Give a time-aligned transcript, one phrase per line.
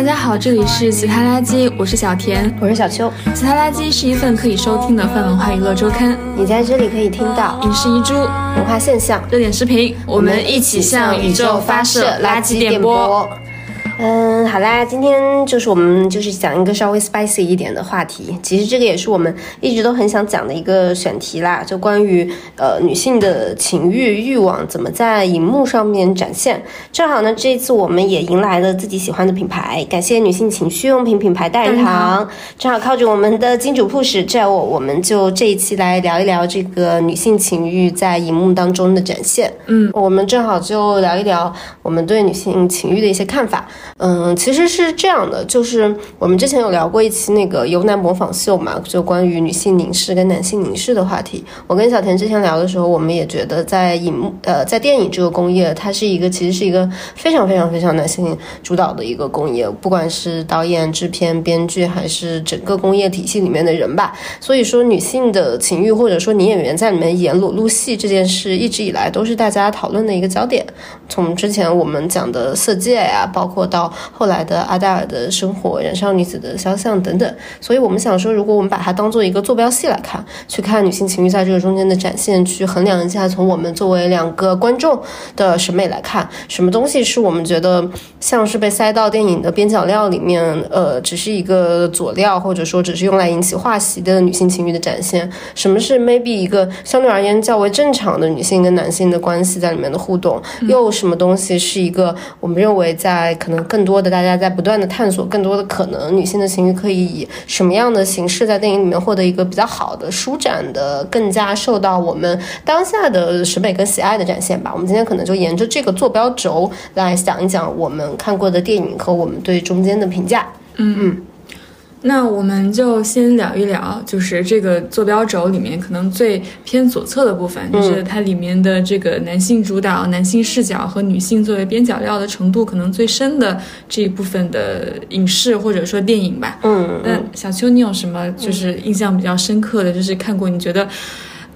[0.00, 3.12] 大家好，这里是其他垃圾，我是小田，我是小秋。
[3.34, 7.60] 其他垃圾是一份可以收听的泛文化娱乐周刊，你在这里可以听到。
[7.64, 13.28] 影视遗珠、文化现象、热点视频，我们一起向宇宙发射垃圾电波。
[14.02, 18.34] 嗯，好啦，今天就是我们就是讲一个稍微 spicy 一点的话题。
[18.42, 22.26] 其实这个也是我们一直都很想讲的一个选题啦，就关于
[22.56, 26.62] 呃女性的情欲欲望怎么在荧幕上面展现。
[26.90, 32.26] 正好呢，这次我们也迎来了自己喜欢的品牌，感谢女性情趣用品品牌大人堂。
[32.58, 39.52] 正好靠着我们的金主 push，这我我们就这一期来聊一聊这个女性情欲在荧幕当中的展现。
[39.70, 43.68] 嗯，我们正好就聊一聊我们对女性情欲的一些看法。
[43.98, 51.44] 嗯，其实是这样的，就是我们之前有聊过一期那个由男模仿秀嘛，就关于女性凝视跟男性凝视的话题。
[51.68, 64.12] 我跟小田之前聊的时候，我们也觉得在影呃在电影这个工业，它是一个其实是一个非常非常非常男性主导的一个工业，不管是导演、制片、编剧，还是整个工业体系里面的人吧。
[64.40, 70.64] 所以说，女性的情欲或者说女演员在里面演裸露戏这件事，一直以来都是大家大家讨论的一个焦点。
[71.06, 84.98] 从之前我们讲的《色戒》呀，包括到后来的阿黛尔的生活、燃烧女子的肖像等等，所以我们想说，如果我们把它当做一个坐标系来看，去看女性情欲在这个中间的展现，去衡量一下，从我们作为两个观众
[85.36, 87.86] 的审美来看，什么东西是我们觉得
[88.18, 114.70] 像是被塞到电影的边角料里面，呃，只是一个佐料，或者说只是用来引起话题的女性情欲的展现，什么是 maybe 一个相对而言较为正常的女性跟男性的关系在里面的互动，又什么东西是一个我们认为在可能更多的大家在不断的探索更多的可能，女性的情绪可以以什么样的形式在电影里面获得一个比较好的舒展的、更加受到我们当下的审美跟喜爱的展现吧。
[114.72, 120.46] 我们今天可能就沿着这个坐标轴来讲一讲我们看过的电影和我们对中间的评价。
[120.76, 121.26] 嗯嗯。
[122.02, 136.58] 那我们就先聊一聊，就是这个坐标轴里面可能最偏左侧的部分，就是它里面的这个男性主导、男性视角和女性作为边角料的程度可能最深的这一部分的影视或者说电影吧。
[136.62, 140.88] 嗯，那小秋，你有什么就是印象比较深刻的就是看过你觉得？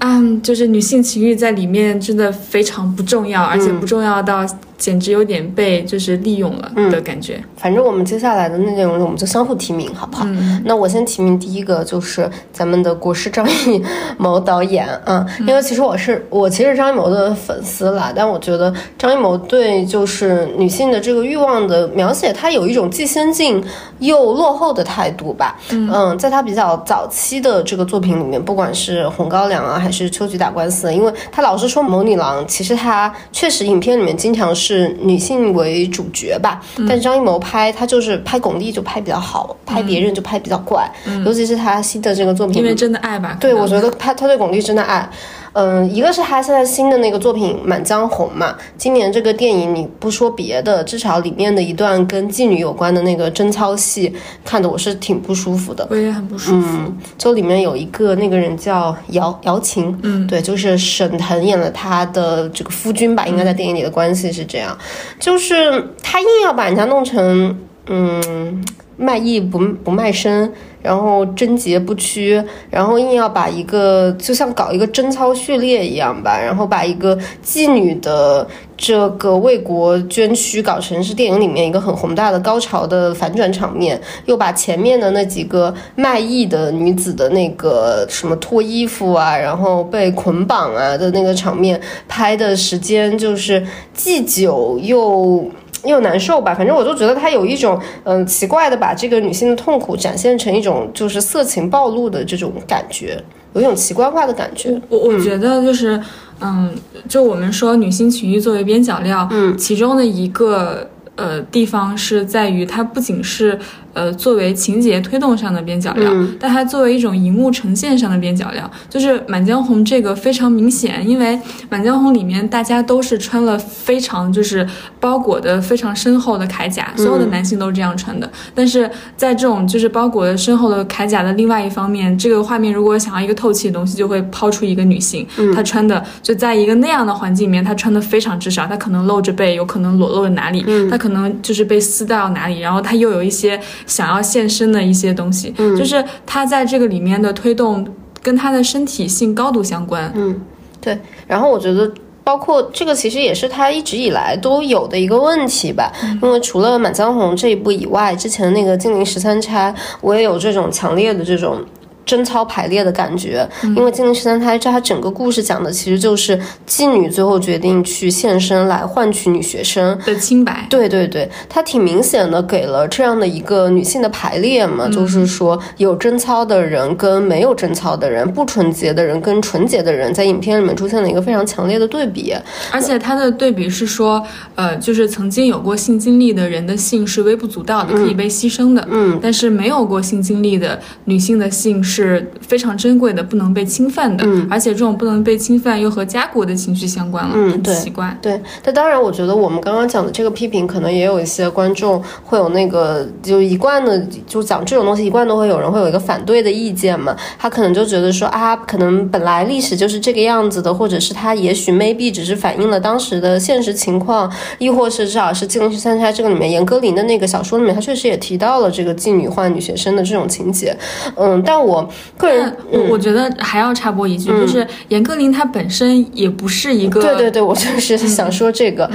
[0.01, 4.45] 嗯，就是女性情欲在里面真的非常不重要，而且不重要到
[4.85, 7.43] 简直有点被就是利用了的感觉。
[7.57, 10.27] 反正我们接下来的内容我们就相互提名，好不好？
[10.63, 13.83] 那我先提名第一个就是咱们的国师张艺
[14.19, 23.65] 谋导演啊，因为其实我是我其实张艺谋的粉丝啦，但我觉得张艺谋对就是女性的这个欲望的描写，他有一种既先进
[24.01, 25.57] 又落后的态度吧。
[25.71, 36.61] 嗯，在他比较早期的这个作品里面，不管是《红高粱》啊，还是《秋菊打官司》，因为他老是说谋女郎，其实他确实影片里面经常是女性为主角吧。
[36.89, 40.91] 但是张艺谋拍他就是拍巩俐就拍比较好，拍别人就拍比较怪，
[41.25, 43.37] 尤其是他新的这个作品，因为真的爱吧。
[43.41, 45.09] 对，我觉得他他对巩俐真的爱。
[45.55, 54.13] 嗯，一个是他现在新的那个作品《满江红》嘛，今年这个电影你不说别的，至少里面的一段跟妓女有关的那个贞操戏，
[54.45, 55.87] 看的我是挺不舒服的。
[55.91, 56.77] 我也很不舒服。
[56.79, 64.77] 嗯，就里面有一个那个人叫姚姚琴，嗯，对，就是沈腾演了他的这个夫君吧，应该在电影里的关系是这样，
[65.21, 68.65] 就是他硬要把人家弄成嗯
[68.97, 70.53] 卖艺不不卖身。
[70.85, 78.47] 然后贞洁不屈，然后硬要把一个就像搞一个贞操序列一样吧，然后把一个妓女的
[78.77, 95.51] 这个为国捐躯搞成是电影里面一个很宏大的高潮的反转场面，又把前面的那几个卖艺的女子的那个什么脱衣服啊，然后被捆绑啊的那个场面拍的时间就是既久又。
[95.85, 103.23] 又难受吧，反正我就觉得他有一种嗯奇怪的把这个女性的痛苦展现成一种就是色情暴露的这种感觉，
[103.53, 104.81] 有一种奇怪化的感觉。
[104.89, 106.01] 我我觉得就是
[106.41, 106.75] 嗯，
[107.09, 113.59] 就我们说女性情欲作为边角料，嗯，其中的一个呃地方是在于它不仅是。
[113.95, 121.37] 呃，作为情节推动上的边角料，但它作为一种荧幕呈现上的边角料，就是《满江红》这个非常明显，因为
[121.71, 124.67] 《满江红》里面大家都是穿了非常就是
[124.99, 128.29] 包裹的非常深厚的铠甲，所有的男性都是这样穿的。
[128.55, 135.25] 但是在这种就是包裹的深厚的铠甲的另外一方面，这个画面如果想要一个透气的东西，就会抛出一个女性，
[135.55, 143.61] 她穿的就在一个那样的环境里面，她穿的非常之少，她可能露着背，有可能裸露着哪里，她可能就是被撕到哪里，然后她又有一些。
[143.87, 147.87] 想要献身的一些东西，嗯，就是他在这个里面的推动
[148.23, 150.41] 跟他的身体性高度相关，嗯，
[150.81, 150.99] 对。
[151.27, 151.93] 然后我觉得
[152.23, 155.93] 包括这个其实也是他一直以来都有的一个问题吧。
[156.23, 161.65] 因为除了《满江红》这一部以外，之前那个《金陵十三钗》，我也有这种强烈的这种。
[162.07, 170.67] 贞操排列的感觉，因为《金陵十三钗》这它整个故事讲的其实就是妓女最后决定去献身来换取女学生的清白。
[170.69, 182.35] 对对对，它挺明显的给了这样的一个女性的排列嘛，就是说有贞操的人跟没有贞操的人，不纯洁的人跟纯洁的人，在影片里面出现了一个非常强烈的对比。
[182.71, 184.23] 而且它的对比是说，
[184.57, 188.87] 呃，就是曾经有过性经历的人的性是微不足道的，可以被牺牲的。
[188.91, 191.94] 嗯，但是没有过性经历的女性的性是。
[191.95, 194.25] 是非常珍贵的，不能被侵犯的。
[194.27, 197.33] 嗯，而且这种不能被侵犯又和家国的情绪相关了。
[197.35, 198.17] 嗯，对，奇怪。
[198.21, 203.97] 对，但当然，我觉得我们刚刚讲的这个批评，可能也有一些观众会有那个，就一贯的
[204.27, 207.15] 就讲这种东西，一贯都会有人会有一个反对的意见嘛。
[207.39, 220.77] 他可能就觉得说啊，可能本来历史就是这个样子的，或者是他也许 maybe 只是反映了当时的现实情况，亦或是至少是《金陵十三钗》这个里面严歌苓的那个小说里面，他确实也提到了这个妓女换女学生的这种情节。
[221.15, 221.84] 嗯，但我。
[222.17, 228.91] 个人，我我觉得还要插播一句，就是严歌苓她本身也不是一个，对对对，我就是想说这个。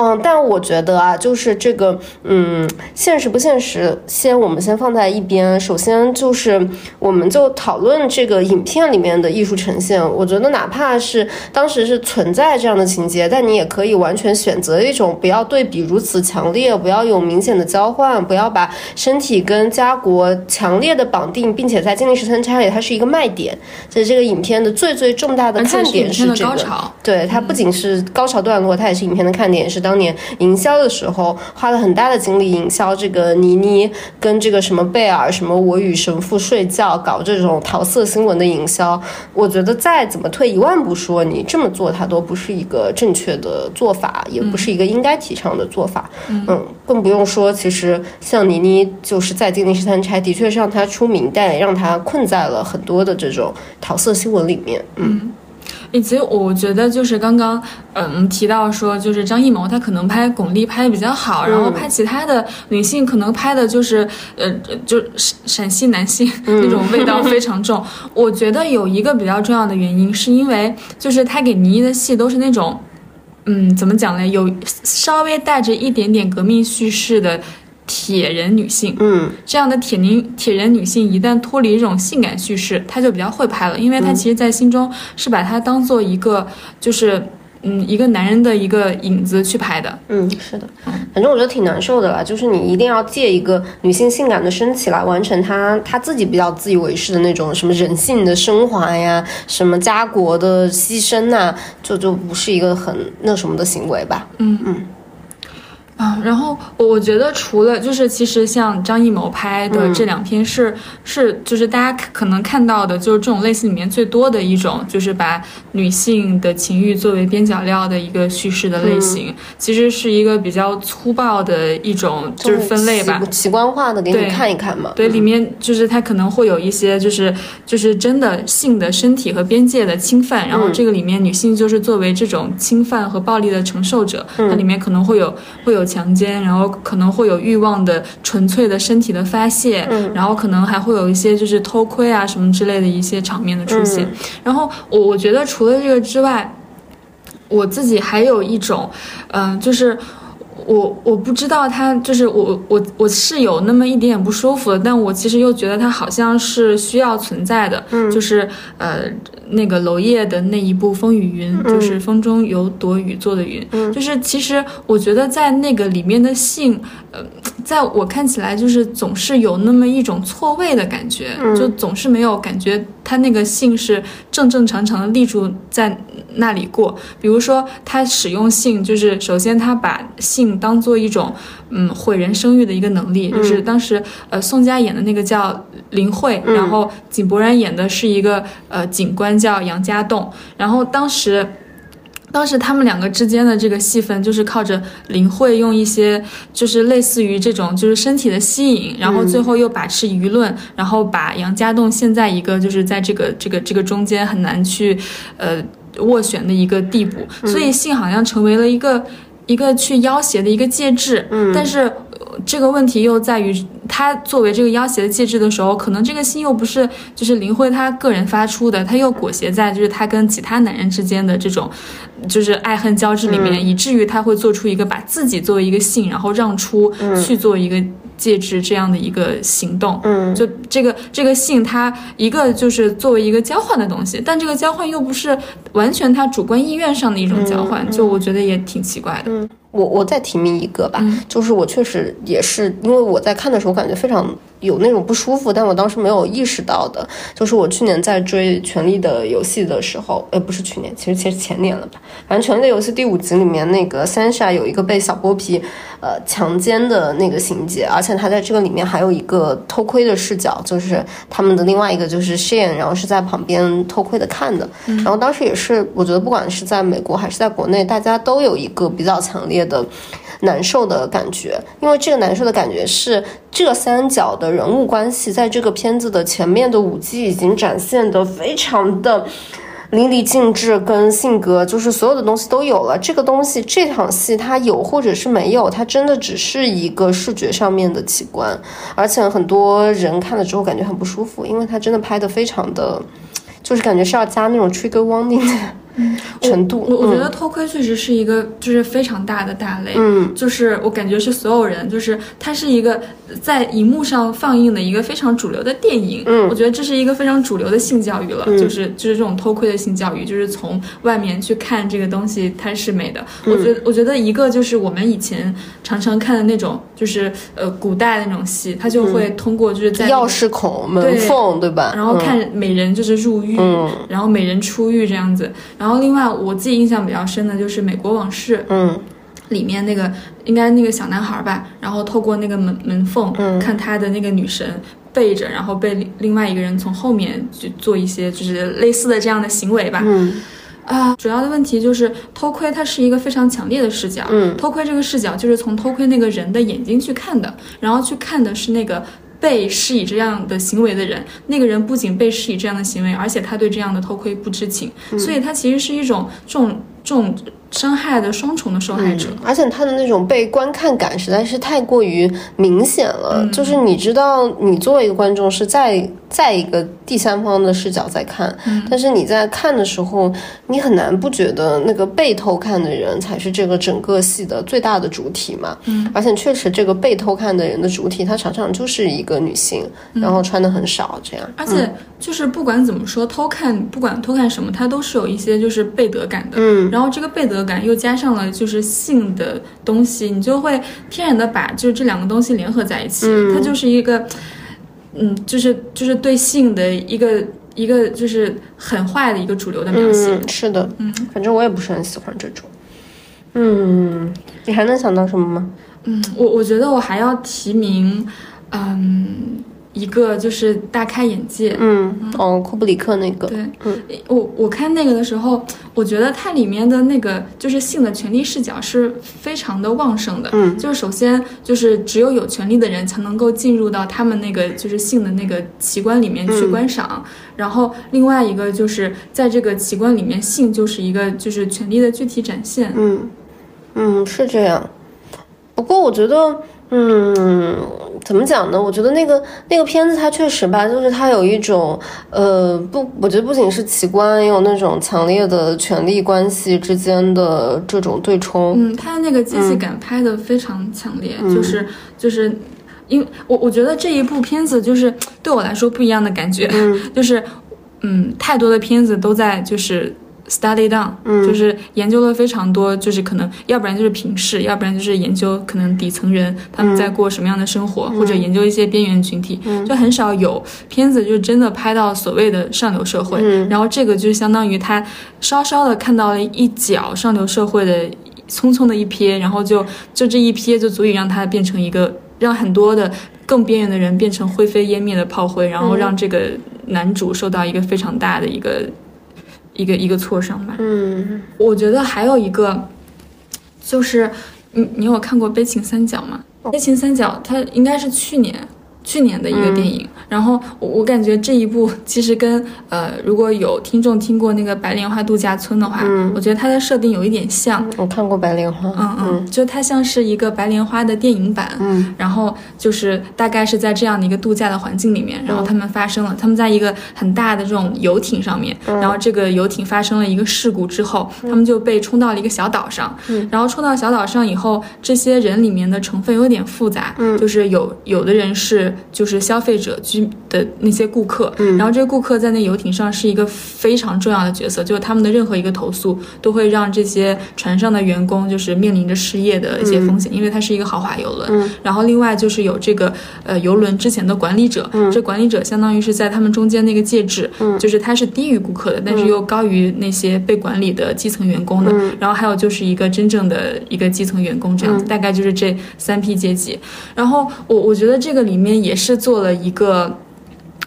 [0.00, 5.60] 嗯，但我觉得啊，就是这个，嗯，现实不现实，先我们先放在一边。
[5.60, 6.66] 首先就是，
[6.98, 10.02] 我们就讨论这个影片里面的艺术呈现。
[10.16, 23.54] 我觉得哪怕是当时是存在这样的情节，但你也可以完全选择一种不要对比如此强烈，不要有明显的交换，不要把身体跟家国强烈的绑定，并且在《金陵十三钗》里它是一个卖点。
[23.90, 29.78] 所以这个影片的最最重大的看点是这个，对它不仅是高潮段落，它也是影片的看点，是。
[29.80, 39.00] 当年营销的时候，花了很大的精力营销这个倪妮跟这个什么贝尔，什么我与神父睡觉，搞这种桃色新闻的营销。
[39.34, 46.08] 我觉得再怎么退一万步说，你这么做它都不是一个正确的做法，也不是一个应该提倡的做法。
[46.28, 54.84] 嗯，更不用说，其实像倪妮就是在《金陵十三钗》的确是让她出名，但也让她困在了很多的这种桃色新闻里面。
[54.96, 55.32] 嗯。
[55.92, 57.60] 以及我觉得就是刚刚
[57.94, 64.50] 嗯提到说，就是张艺谋他可能拍巩俐拍的比较好，然后拍其他的女性可能拍的就是呃
[64.86, 67.84] 就陕陕西男性 那种味道非常重。
[68.14, 72.78] 我觉得有一个比较重要的原因，是因为就是他给倪妮的戏都是那种
[73.46, 74.48] 嗯怎么讲呢，有
[74.84, 77.40] 稍微带着一点点革命叙事的。
[77.92, 86.46] 铁人女性，嗯，这样的铁女铁人女性一旦脱离这种性感叙事，她就比较会拍了，因为她其实，在心中是把她当做一个，
[86.78, 87.20] 就是，
[87.62, 89.98] 嗯，一个男人的一个影子去拍的。
[90.06, 90.68] 嗯，是的，
[91.12, 101.52] 反正我觉得挺难受的啦，就是你一定要借一个女性性感的身体来完成她她自己比较自以为是的那种什么人性的升华呀，什么家国的牺牲呐，
[101.82, 104.28] 就就不是一个很那什么的行为吧。
[104.38, 104.86] 嗯嗯。
[106.00, 110.74] 啊，然后我我觉得除了就是其实像张艺谋拍的这两篇是
[111.04, 115.42] 是就是大家可能看到的就是这种类型里面最多的一种，就是把
[115.72, 124.92] 女性的情欲作为边角料的一个叙事的类型，其实是一个比较粗暴的一种就是分类吧，奇观化的给你看一看嘛。
[124.96, 127.34] 对，里面就是它可能会有一些就是
[127.66, 135.89] 就是真的性的身体和边界的侵犯，然后这个里面女性就是作为这种侵犯和暴力的承受者，它里面可能会有会有。
[135.92, 144.08] 强奸，然后可能会有欲望的纯粹的身体的发泄，然后可能还会有一些就是偷窥啊什么之类的一些场面的出现。
[144.44, 146.54] 然后我我觉得除了这个之外，
[147.48, 148.88] 我自己还有一种，
[149.32, 149.98] 嗯，就是。
[150.66, 158.48] 我我不知道他就是我我我是有那么一点点不舒服的，但我其实又觉得他好像是需要存在的，就是
[158.78, 159.02] 呃
[159.50, 167.20] 那个娄烨的那一部《风雨云》，就是风中有朵雨做的云，就是其实我觉得在那个里面的性，呃，
[167.64, 175.98] 在我看起来就是总是有那么一种错位的感觉，就总是没有感觉他那个姓是正正常常的立住在
[176.34, 180.50] 那里过，比如说他使用姓，就是首先他把姓。
[180.60, 181.32] 当做一种，
[181.70, 191.46] 嗯，毁人生育的一个能力，就是当时，呃，宋佳演的那个叫林慧，然后井柏然演的是一个呃警官叫杨家栋，然后当时，
[192.32, 196.22] 当时他们两个之间的这个戏份就是靠着林慧用一些
[196.52, 204.98] 就是类似于这种就是身体的吸引，然后最后又把持舆论，然后把杨家栋现在一个就是在这个这个这个中间很难去
[205.36, 205.62] 呃
[205.96, 209.04] 斡旋的一个地步，所以性好像成为了一个。
[209.46, 211.92] 一个去要挟的一个介质，嗯，但是
[212.46, 213.52] 这个问题又在于，
[213.90, 221.68] 他作为这个要挟的介质的时候，可能这个信又不是就是林慧他个人发出的，他又裹挟在就是他跟其他男人之间的这种
[222.28, 226.90] 就是爱恨交织里面，以至于他会做出一个把自己作为一个信，然后让出
[227.22, 227.82] 去做一个。
[228.20, 235.34] 介质这样的一个行动，嗯，就这个这个信，它一个就是作为一个交换的东西，但这个交换又不是
[235.72, 239.32] 完全他主观意愿上的一种交换，就我觉得也挺奇怪的。
[239.32, 244.34] 嗯，我我再提名一个吧，就是我确实也是因为我在看的时候感觉非常。
[244.60, 252.00] 有那种不舒服，但我当时没有意识到的，就是我去年在追《权力的游戏》的时候，呃，不是去年，其实其实前年了吧。
[252.28, 255.60] 反正《权力的游戏》第五集里面，那个 Sansa 有一个被小剥皮，
[256.00, 264.68] 呃，强奸的那个情节，而且他在这个里面还有一个偷窥的视角，就是他们的另外一个就是 Shane，然后是在旁边偷窥的看的。
[264.86, 269.84] 然后当时也是，我觉得不管是在美国还是在国内，大家都有一个比较强烈的。
[270.42, 279.26] 难受的感觉，因为这个难受的感觉是这三角的人物关系，在这个片子的前面的五季已经展现的非常的
[279.90, 282.98] 淋漓尽致，跟性格就是所有的东西都有了。
[282.98, 288.58] 这个东西这场戏它有或者是没有，它真的只是一个视觉上面的奇观，
[288.94, 293.02] 而且很多人看了之后感觉很不舒服，因为它真的拍的非常的，
[293.62, 295.54] 就是感觉是要加那种 trigger warning 的。
[296.40, 302.98] 程度，我我觉得偷窥确实是一个就是非常大的大类，嗯，就是我感觉是所有人，就是它是一个
[303.42, 323.56] 在荧幕上放映的一个非常主流的电影，嗯，我觉得这是一个非常主流的性教育了，就是就是这种偷窥的性教育，就是从外面去看这个东西它是美的，我觉得我觉得一个就是我们以前常常看的那种，就是呃古代的那种戏，它就会通过就是在钥匙孔门缝对吧，然后看美人就是入狱，
[324.08, 325.50] 然后美人出狱这样子。
[325.78, 328.98] 然后，另外我自己印象比较深的就是《美国往事》，嗯，
[329.50, 330.10] 里面那个
[330.44, 334.66] 应该那个小男孩吧，然后透过那个门门缝，嗯，看他的那个女神
[335.12, 340.40] 背着，然后被另外一个人从后面去做一些就是类似的这样的行为吧，嗯，
[340.86, 349.04] 啊，主要的问题就是偷窥，它是一个非常强烈的视角，嗯，偷窥这个视角就是从偷窥那个人的眼睛去看的，然后去看的是那个。
[349.40, 357.34] 被施以这样的行为的人，那个人不仅被施以这样的行为，而且他对这样的偷窥不知情，所以他其实是一种这种这种。
[357.70, 363.48] 伤害的双重的受害者，而且他的那种被观看感实在是太过于明显了。
[363.52, 368.54] 就是你知道，你作为一个观众是在在一个第三方的视角在看，
[368.88, 370.32] 但是你在看的时候，
[370.66, 375.76] 你很难不觉得那个被偷看的人才是这个整个戏的最大的主体嘛。
[375.84, 381.48] 嗯，而且确实，这个被偷看的人的主体，他常常就是一个女性，然后穿的很少这样。
[381.56, 386.56] 而且就是不管怎么说，偷看不管偷看什么，它都是有一些就是背德感的。
[386.56, 387.46] 嗯，然后这个背
[387.84, 394.26] 又加上了就是性的东西，你就会天然的把就是这两个东西联合在一起，它就是一个，
[395.14, 397.42] 嗯，就是就是对性的一个
[397.74, 400.40] 一个就是很坏的一个主流的描写。
[400.48, 402.68] 是的，嗯，反正我也不是很喜欢这种。
[403.54, 404.32] 嗯，
[404.66, 405.70] 你还能想到什么吗？
[406.04, 408.26] 嗯，我我觉得我还要提名，
[408.70, 409.64] 嗯。
[409.92, 427.24] 一个就是大开眼界，嗯，哦，库布里克那个，对，嗯，我我看那个的时候，我觉得它里面的那个就是性的权利视角是非常的旺盛的，嗯，就是首先就是只有有权利的人才能够进入到他们那个就是性的那个奇观里面去观赏，
[427.56, 433.28] 然后另外一个就是在这个奇观里面，性就是一个就是权利的具体展现，嗯，
[433.94, 434.88] 嗯，是这样，
[435.74, 436.62] 不过我觉得。
[436.92, 437.76] 嗯，
[438.24, 438.80] 怎么讲呢？
[438.80, 441.98] 我觉得那个那个片子它确实吧，就是它有一种
[442.30, 448.74] 呃不，我觉得不仅是奇观，也有那种强烈的权力关系之间的这种对冲。
[448.76, 451.86] 嗯，它那个机器感拍的非常强烈，就是
[452.16, 452.52] 就是，
[453.08, 455.12] 因为我我觉得这一部片子就是
[455.42, 456.70] 对我来说不一样的感觉，
[457.14, 457.42] 就是
[458.02, 460.14] 嗯，太多的片子都在就是。
[460.50, 473.40] Study down，嗯，就是研究了非常多，就是可能要不然就是平视，要不然就是研究可能底层人他们在过什么样的生活，或者研究一些边缘群体，就很少有片子就真的拍到所谓的上流社会。
[473.68, 475.00] 然后这个就相当于他
[475.40, 478.10] 稍稍的看到了一角上流社会的
[478.48, 483.08] 匆匆的一瞥，然后就就这一瞥就足以让他变成一个让很多的
[483.46, 486.50] 更边缘的人变成灰飞烟灭的炮灰，然后让这个
[486.86, 488.90] 男主受到一个非常大的一个。
[489.80, 490.76] 一个一个挫伤吧。
[490.78, 492.88] 嗯，我觉得还有一个，
[493.82, 494.30] 就是
[494.72, 496.44] 你你有看过《悲情三角》吗？
[496.70, 498.54] 《悲情三角》它应该是去年，
[499.02, 506.02] 去年的一个电影，然后我我感觉这一部其实跟呃，如果有听众听过那个《白莲花度假村》的话，
[506.34, 507.84] 我觉得它的设定有一点像。
[507.96, 523.16] 我看过《白莲花》，嗯嗯，就它像是一个《白莲花》的电影版，嗯，然后就是大概是在这样的一个度假的环境里面，然后他们发生了，他们在一个很大的这种游艇上面，然后这个游艇发生了一个事故之后，他们就被冲到了一个小岛上，
[523.50, 528.89] 然后冲到小岛上以后，这些人里面的成分有点复杂，就是有有的人是。
[529.12, 541.70] 就是消费者居的那些顾客，然后这些顾客在那游艇上是一个非常重要的角色，就是他们的任何一个投诉都会让这些船上的员工就是面临着失业的一些风险，因为它是一个豪华游轮。
[541.82, 543.12] 然后另外就是有这个
[543.44, 551.92] 呃游轮之前的管理者，这管理者相当于是在他们中间那个介质，就是他是低于顾客的，但是又高于那些被管理的基层员工的。
[552.18, 556.78] 然后还有就是一个真正的一个基层员工这样子，大概就是这三批阶级。
[557.14, 558.79] 然后我我觉得这个里面。
[558.82, 560.18] 也是做了一个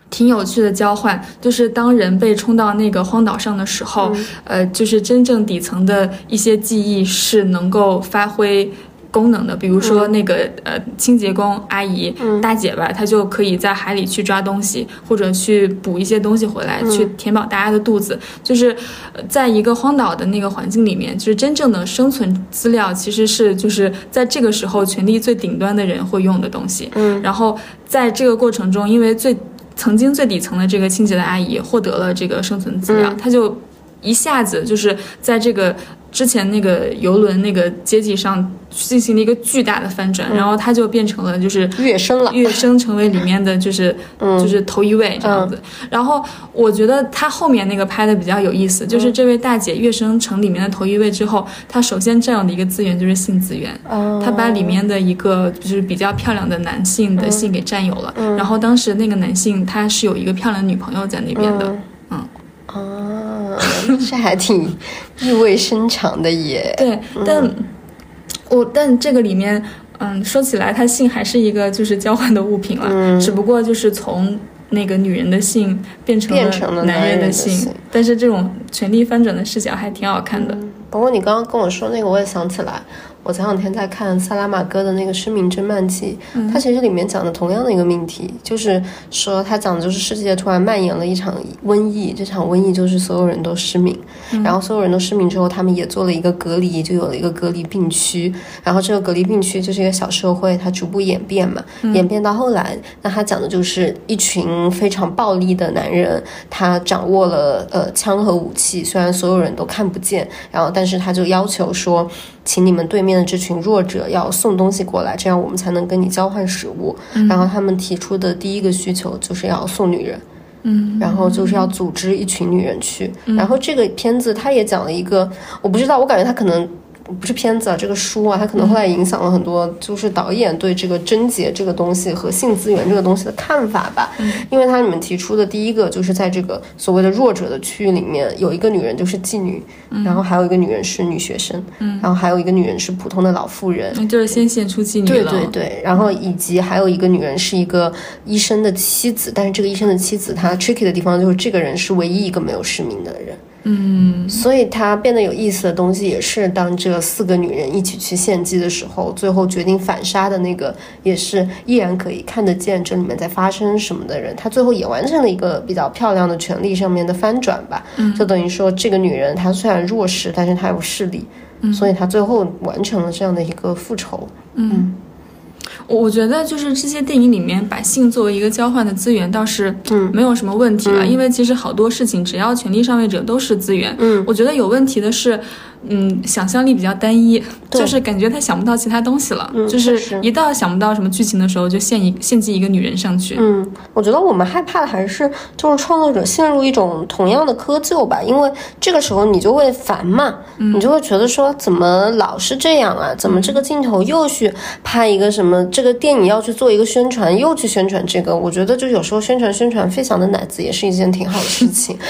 [0.10, 4.12] 挺有趣的交换，就是当人被冲到那个荒岛上的时候，
[4.44, 8.72] 呃，就是真正底层的一些记忆是能够发挥。
[9.14, 18.20] 功能的，比如说那个呃清洁工阿姨大姐吧，她就可以在海里去抓东西，或者去捕一些东西回来，去填饱大家的肚子。
[18.42, 18.76] 就是
[19.30, 26.90] 在一个荒岛的那个环境里面，就是真正的生存资料，其实是就是在这个时候权力最顶端的人会用的东西。
[26.96, 27.56] 嗯，然后
[27.86, 29.38] 在这个过程中，因为最
[29.76, 33.56] 曾经最底层的这个清洁的阿姨获得了这个生存资料，她就
[34.02, 35.76] 一下子就是在这个。
[36.14, 45.60] 之前那个游轮那个阶级上进行了一个巨大的翻转，然后他就变成了就是跃升了，跃升成为里面的就是 就是头一位这样子。
[45.90, 53.78] 然后我觉得他后面那个拍的比较有意思，就是这位大姐跃升成里面的头一位之后，她首先占有的一个资源就是性资源，
[54.24, 58.14] 她把里面的一个就是比较漂亮的男性的性给占有了。
[58.38, 61.76] 然后当时那个男性他是有一个漂亮的女朋友在那边的，
[62.12, 62.28] 嗯。
[62.68, 62.76] 啊，
[64.10, 64.76] 这还挺
[65.20, 66.74] 意味深长的耶。
[66.78, 67.56] 对，但
[68.50, 69.64] 我但这个里面，
[70.00, 80.58] 嗯，说起来，他性还是一个就是交换的物品了，只不过就是从那个女人的性变成了男人的性，但是这种权力翻转的视角还挺好看的。
[80.90, 82.82] 不过你刚刚跟我说那个，我也想起来。
[83.24, 86.18] 我前两天在看萨拉玛戈的那个《失明真漫记》，
[86.52, 91.34] 它其实里面讲的同样的一个命题，就是说它讲的就是世界突然蔓延了一场
[91.66, 93.98] 瘟疫，这场瘟疫就是所有人都失明，
[94.44, 112.10] 然后所有人都失明之后，他们也做了一个隔离，就有了一个隔离病区，然后这个隔离病区就是一个小社会，它逐步演变嘛，演变到后来，那他讲的就是一群非常暴力的男人，他掌握了呃枪和武器，虽然所有人都看不见，然后但是他就要求说。
[112.46, 116.96] 请你们对面的这群弱者要送东西过来，这样我们才能跟你交换食物。
[117.28, 120.20] 然后他们提出的第一个需求就是要送女人，
[120.64, 123.12] 嗯，然后就是要组织一群女人去。
[123.26, 125.30] 然后这个片子他也讲了一个，
[125.62, 126.70] 我不知道，我感觉他可能。
[127.20, 134.12] 不是片子啊，这个书啊，它可能后来影响了很多，就是导演对这个贞洁这个东西和性资源这个东西的看法吧。
[134.18, 139.62] 嗯，因为它里面提出的第一个就是在这个所谓的弱者的区域里面，有一个女人就是妓女，
[140.04, 145.32] 然后还有一个女人是女学生，嗯，然后还有一个女人是普通的老妇人，就是先献出妓女了。
[145.32, 147.92] 对对对，然后以及还有一个女人是一个
[148.26, 153.38] 医生的妻子，但是这个医生的妻子她 tricky 的地方就是这个人是唯一一个没有失明的人。
[153.66, 164.36] 嗯，所以它变得有意思的东西也是，当这四个女人一起去献祭的时候，最后决定反杀的那个，也是依然可以看得见这里面在发生什么的人。
[164.36, 167.86] 她最后也完成了一个比较漂亮的权力上面的翻转吧。
[167.96, 171.26] 嗯，就等于说这个女人她虽然弱势，但是她有势力，
[171.74, 174.28] 所以她最后完成了这样的一个复仇。
[174.56, 174.94] 嗯。
[175.88, 179.76] 我觉得就是这些电影里面把性作为一个交换的资源，倒是
[180.12, 183.96] 没有什么问题了，因为其实好多事情只要权力上位者都是资源。
[184.00, 185.40] 嗯，我觉得有问题的是。
[185.90, 187.42] 嗯，想象力比较单一，
[187.72, 193.36] 就是感觉他想不到其他东西了，就是一到想不到什么剧情的时候，就献一献祭一个女人上去。
[193.40, 203.14] 嗯，我觉得我们害怕的还是就是创作者陷入一种同样的窠臼吧，因为这个时候你就会烦嘛，你就会觉得说怎么老是这样啊？
[203.18, 205.64] 怎么这个镜头又去拍一个什么？
[205.66, 208.36] 这个电影要去做一个宣传，又去宣传这个？
[208.36, 211.98] 我觉得就有时候宣传宣传飞翔的奶子也是一件挺好的事情。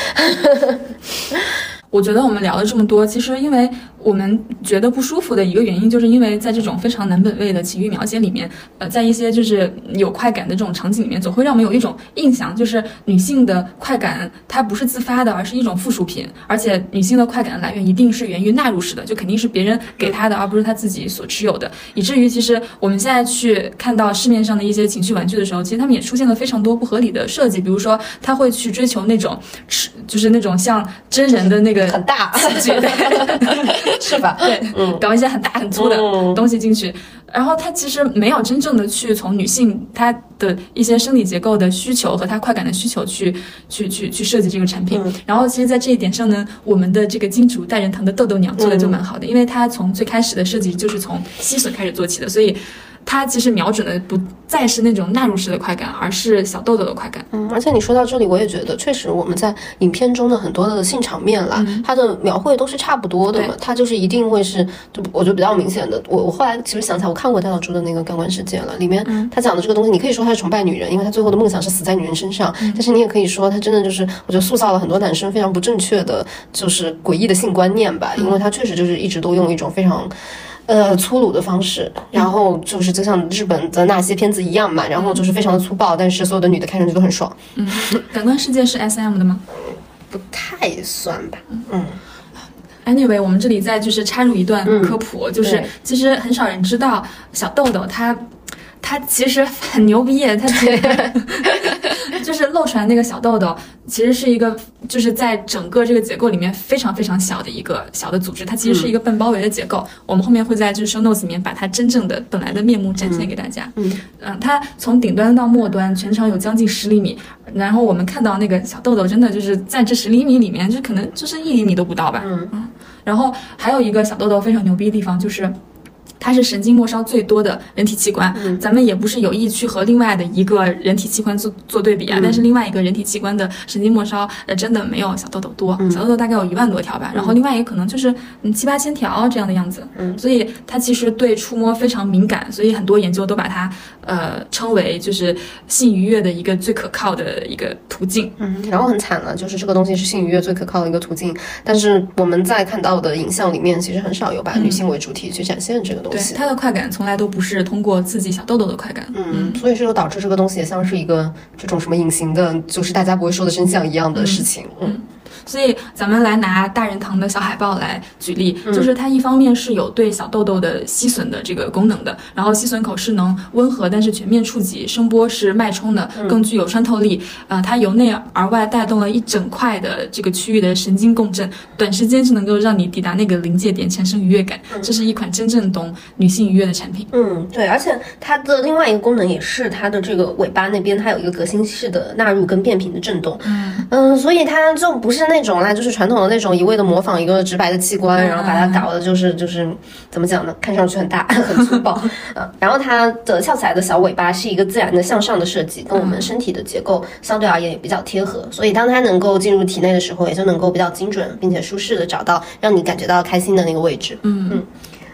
[1.93, 31.82] 我觉得我们聊了这么多，其实因为我们觉得不舒服的一个原因，就是因为在这种非常男本位的情欲描写里面，呃，在一些就是有快感的这种场景里面，总会让我们有一种印象，就是女性的快感它不是自发的，而是一种附属品，而且女性的快感来源一定是源于纳入式的，就肯定是别人给她的，而不是她自己所持有的，以至于其实我们现在去看到市面上的一些情趣玩具的时候，其实他们也出现了非常多不合理的设计，比如说他会去追求那种是就是那种像真人的那个。
[31.87, 32.31] 很大，
[33.99, 34.37] 是吧？
[34.39, 35.97] 对，嗯，搞一些很大很粗的
[36.33, 36.93] 东西进去，
[37.31, 43.35] 然后他其实没有真正的去从女性她的一些生理结构的需求和她快感的需求去
[43.69, 45.01] 去去去设计这个产品。
[45.25, 52.55] 然后其实，在这一点上呢，我们的这个金主代人堂的豆豆娘做的就蛮好的，因为它从最开始的设计就是从吸吮开始做起的，所以。
[53.05, 57.25] 它其实瞄准的不再是那种纳入式的快感，而是小豆豆的快感。
[57.31, 63.55] 嗯，而且你说到这里，我也觉得确实我们在影片中的很多的性场面啦，它的描绘都是差不多的嘛。
[63.59, 66.01] 它就是一定会是，就我觉得比较明显的。
[66.07, 72.53] 我我后来其实想起来，我看过大岛猪的那个《感官世界》了，里面他讲的这个东西，你可以说他是崇拜女人，因为他最后的梦想是死在女人身上。
[72.73, 78.13] 但是你也可以说，他真的就是我觉得塑造了很多男生非常不正确的，就是诡异的性观念吧。
[78.17, 80.07] 因为他确实就是一直都用一种非常。
[80.65, 87.35] 呃，粗鲁的方式，然后就是就像日本的那些片子一样嘛，然后就是非常的粗暴，但是所有的女的看上去都很爽。
[87.55, 87.67] 嗯，
[88.13, 89.39] 感官世界是 S M 的吗？
[90.09, 91.37] 不太算吧。
[91.71, 91.85] 嗯
[92.85, 98.15] ，Anyway，我们这里再就是插入一段科普，就是其实很少人知道小豆豆他。
[98.85, 100.45] 它其实很牛逼，它
[102.21, 103.55] 就是露出来那个小痘痘，
[103.87, 104.55] 其实是一个
[104.87, 109.85] 就是在整个这个结构里面非常非常小的一个小的组织，它其实是一个半包围的结构。
[110.05, 113.71] 我们后面会在就是 show notes 里面把它真正的本来的面目展现给大家。
[113.77, 117.17] 嗯嗯，它从顶端到末端全长有将近十厘米，
[117.53, 122.21] 然后我们看到那个小痘痘真的就是在这十厘米里面，就可能就是一厘米都不到吧。
[122.25, 122.67] 嗯嗯，
[123.03, 125.51] 然后还有一个小痘痘非常牛逼的地方就是。
[126.23, 132.17] 它是神经末梢最多的人体器官，咱们也不是有意去和另外的一个人体器官做做对比啊。
[132.23, 137.11] 但是另外一个人体器官的神经末梢，呃，真的没有小豆豆多，小豆豆大概有一万多条吧。
[137.13, 139.85] 然后另外一个可能就是嗯七八千条这样的样子。
[139.97, 143.69] 嗯，所以它其实对触摸非常敏感，所以很多研究都把它
[144.05, 145.35] 呃称为就是
[145.67, 148.31] 性愉悦的一个最可靠的一个途径。
[148.37, 156.12] 嗯，然后很惨了，就是这个东西是性愉悦最可靠的一个途径，但是我们在看到的影像里面，其实很少有把女性为主体去展现这个东西。
[156.13, 165.01] 对它的快感从来都不是通过刺激小豆豆的快感，嗯，所以这就导致这个东西也像是一个这种什么隐形的，就是大家不会说的真相一样的事情，嗯。
[165.45, 177.21] 所以咱们来拿大人堂的小海豹来举例，就是它一方面是有对小痘痘的吸吮的这个功能的，然后吸吮口是能温和但是全面触及，声波是脉冲的，更具有穿透力。
[177.47, 184.59] 啊，它由内而外带动了一整块的这个区域的神经共振，短时间就能够让你抵达那个临界点，产生愉悦感。
[184.81, 187.05] 这是一款真正懂女性愉悦的产品。
[187.11, 193.37] 嗯，对，而且它的另外一个功能也是它的这个尾巴那边，它有一个革新式的纳入跟变频的震动。
[193.45, 195.32] 嗯嗯，所以它就不是那。
[195.33, 199.67] 那种啦，就是传统的那种，一味的模仿一个直白的器官，然后把它搞的，就是就是
[200.11, 200.55] 怎么讲呢？
[200.61, 201.99] 看上去很大， 很粗暴。
[202.35, 214.17] 嗯，然后它的翘起来的小尾巴是一个自然的向上的设计，跟我们身体的结构相对而言也比较贴合，所以当它能够进入体内的时候，也就能够比较精准并且舒适的找到让你感觉到开心的那个位置。
[214.21, 214.63] 嗯嗯。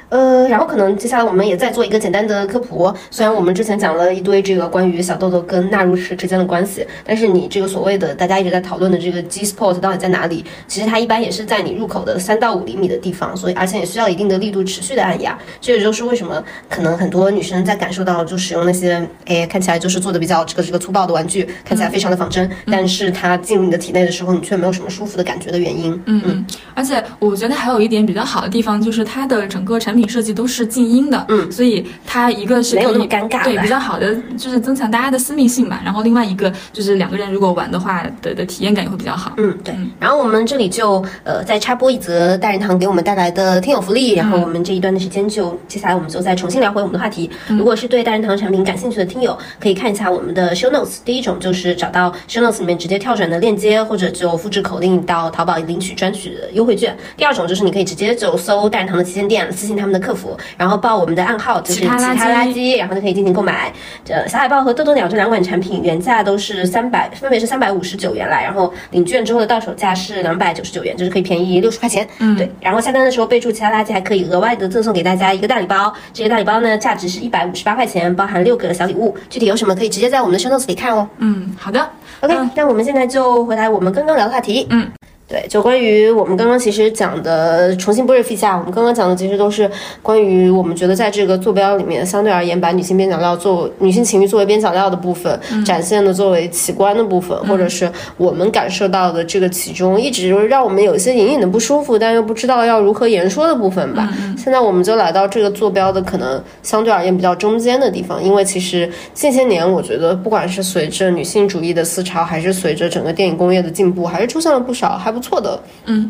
[0.10, 2.91] 呃，然后可能接下来我们也再做一个简单的科普。
[3.12, 10.43] 虽然我们之前讲了一堆这个关于小豆豆跟纳入式之间的关系，但是你这个所谓的大家一直在讨论的这个 G spot 到底在哪里？
[10.67, 15.38] 其实它一般也是在你入口的三到五厘米的地方，所以而且也需要一定的力度持续的按压。
[15.62, 25.93] 这也就是为什么可能很多女生在感受到就使用那些哎看起来就是做的比较这个这个粗暴的玩具，看起来非常的仿真，但是它进入你的体内的时候，你却没有什么舒服的感觉的原因。
[26.08, 26.45] 嗯嗯。
[26.74, 29.98] 而且我觉得还有一点比较好的地方，就是它的整个产品。
[30.07, 35.79] 设计都是静音的，嗯，所以它一个是没有那么尴尬，对，比较好的就是增强大家的私密性嘛。
[35.83, 39.73] 然后另外一个就是两个人如果玩的话的的体验感也会比较好，嗯，对。
[39.99, 47.29] 然后我们这里就呃再插播一则大人堂给我们带来的听友福利，然后我们这一段的时间就接下来我们就再重新聊回我们的话题。
[47.49, 50.97] 如果是对大人堂产品感兴趣的听友，可以看一下我们的 show notes。
[51.03, 56.95] 第一种就是找到 show notes 里面直接跳转的链接，或者就复制口令到淘宝领取专属的优惠券。
[57.17, 62.15] 第二种就是你可以直接就搜大人堂的旗舰店，私信他们的客服，然后报我们的暗号，就是其他垃
[62.47, 63.71] 圾，然后就可以进行购买。
[64.04, 72.08] 这小海豹和豆豆鸟这两款产品原价都是三百，分别是三百五十九元来，然后领券之后的到手价是两百九十九元，就是可以便宜六十块钱。
[72.19, 72.52] 嗯，对。
[72.62, 75.93] 然后下单的时候备注其他垃圾，还可以额外的赠送给大家一个大礼包。
[76.13, 79.15] 这个大礼包呢，价值是一百五十八块钱，包含六个小礼物。
[79.30, 81.08] 具体有什么，可以直接在我们的 show notes 里看哦。
[81.17, 81.89] 嗯，好的。
[82.21, 84.67] OK，那我们现在就回来我们刚刚聊的话题。
[84.69, 84.89] 嗯。
[85.29, 89.69] 对，就关于我们刚刚其实讲的重新 brief 一下，我们刚刚讲的其实都是
[90.01, 97.87] 关于我们觉得在这个坐标里面，相对而言把女性边角料作为女性情欲作为边角料的部分展现的作为奇观的部分，或者是
[98.17, 104.11] 我们感受到的这个其中一直让我们有一些隐隐的不舒服，但又不知道要如何言说的部分吧。
[104.35, 115.18] 现在我们就来到这个坐标的可能相对而言比较中间的地方，因为其实近些年我觉得不管是随着女性主义的思潮，还是随着整个电影工业的进步，还是出现了不少还不。
[115.19, 116.10] 不错的，嗯，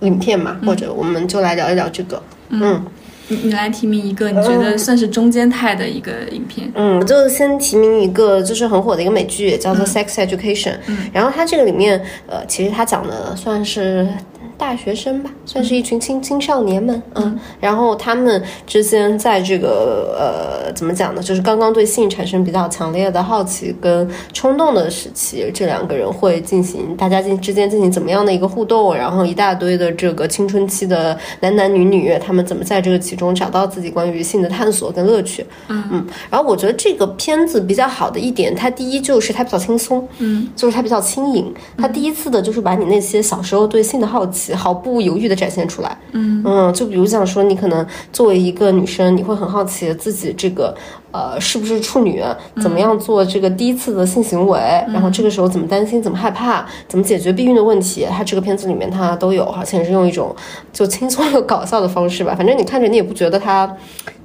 [0.00, 2.84] 影片嘛，或者我们就来聊一聊这个，嗯，
[3.26, 14.06] 你你来提名一个你觉得算是中间态的一个影片，嗯，我就先提名一个就是很火的一个美剧，叫做《Sex Education》，嗯，然后它这个里面，呃，其实它讲的算是。
[14.56, 20.14] 大学生吧，算是一群青青少年们，嗯，然后他们之间在这个
[20.66, 21.22] 呃，怎么讲呢？
[21.22, 28.94] 就是刚刚对性产生比较强烈的好奇跟冲动的时期，这两个人会进行大家进之间进行怎么样的一个互动？
[28.94, 35.44] 然后一大堆的这个青春期的男男女女，他们怎么在这个其中找到自己关于性的探索跟乐趣？
[35.68, 36.06] 嗯嗯。
[36.30, 44.53] 然后我觉得这个片子比较好的一点，它第一就是它比较轻松，嗯，就是它比较轻盈，它第一次的就是把你那些小时候对性的好奇。
[44.54, 46.42] 毫不犹豫的展现出来，嗯。
[46.46, 50.74] 嗯，就比如讲说，你可能作为一个女生，你会很好奇自己这个
[51.14, 52.20] 呃是不是处女，
[52.60, 54.58] 怎么样做这个第一次的性行为，
[54.92, 60.34] 然后这个时候怎么担心，怎么害怕，怎么解决避孕的问题，它这个片子里面它都有，而且是用一种
[60.72, 63.76] 就轻松又搞笑的方式吧，反正你看着你也不觉得它。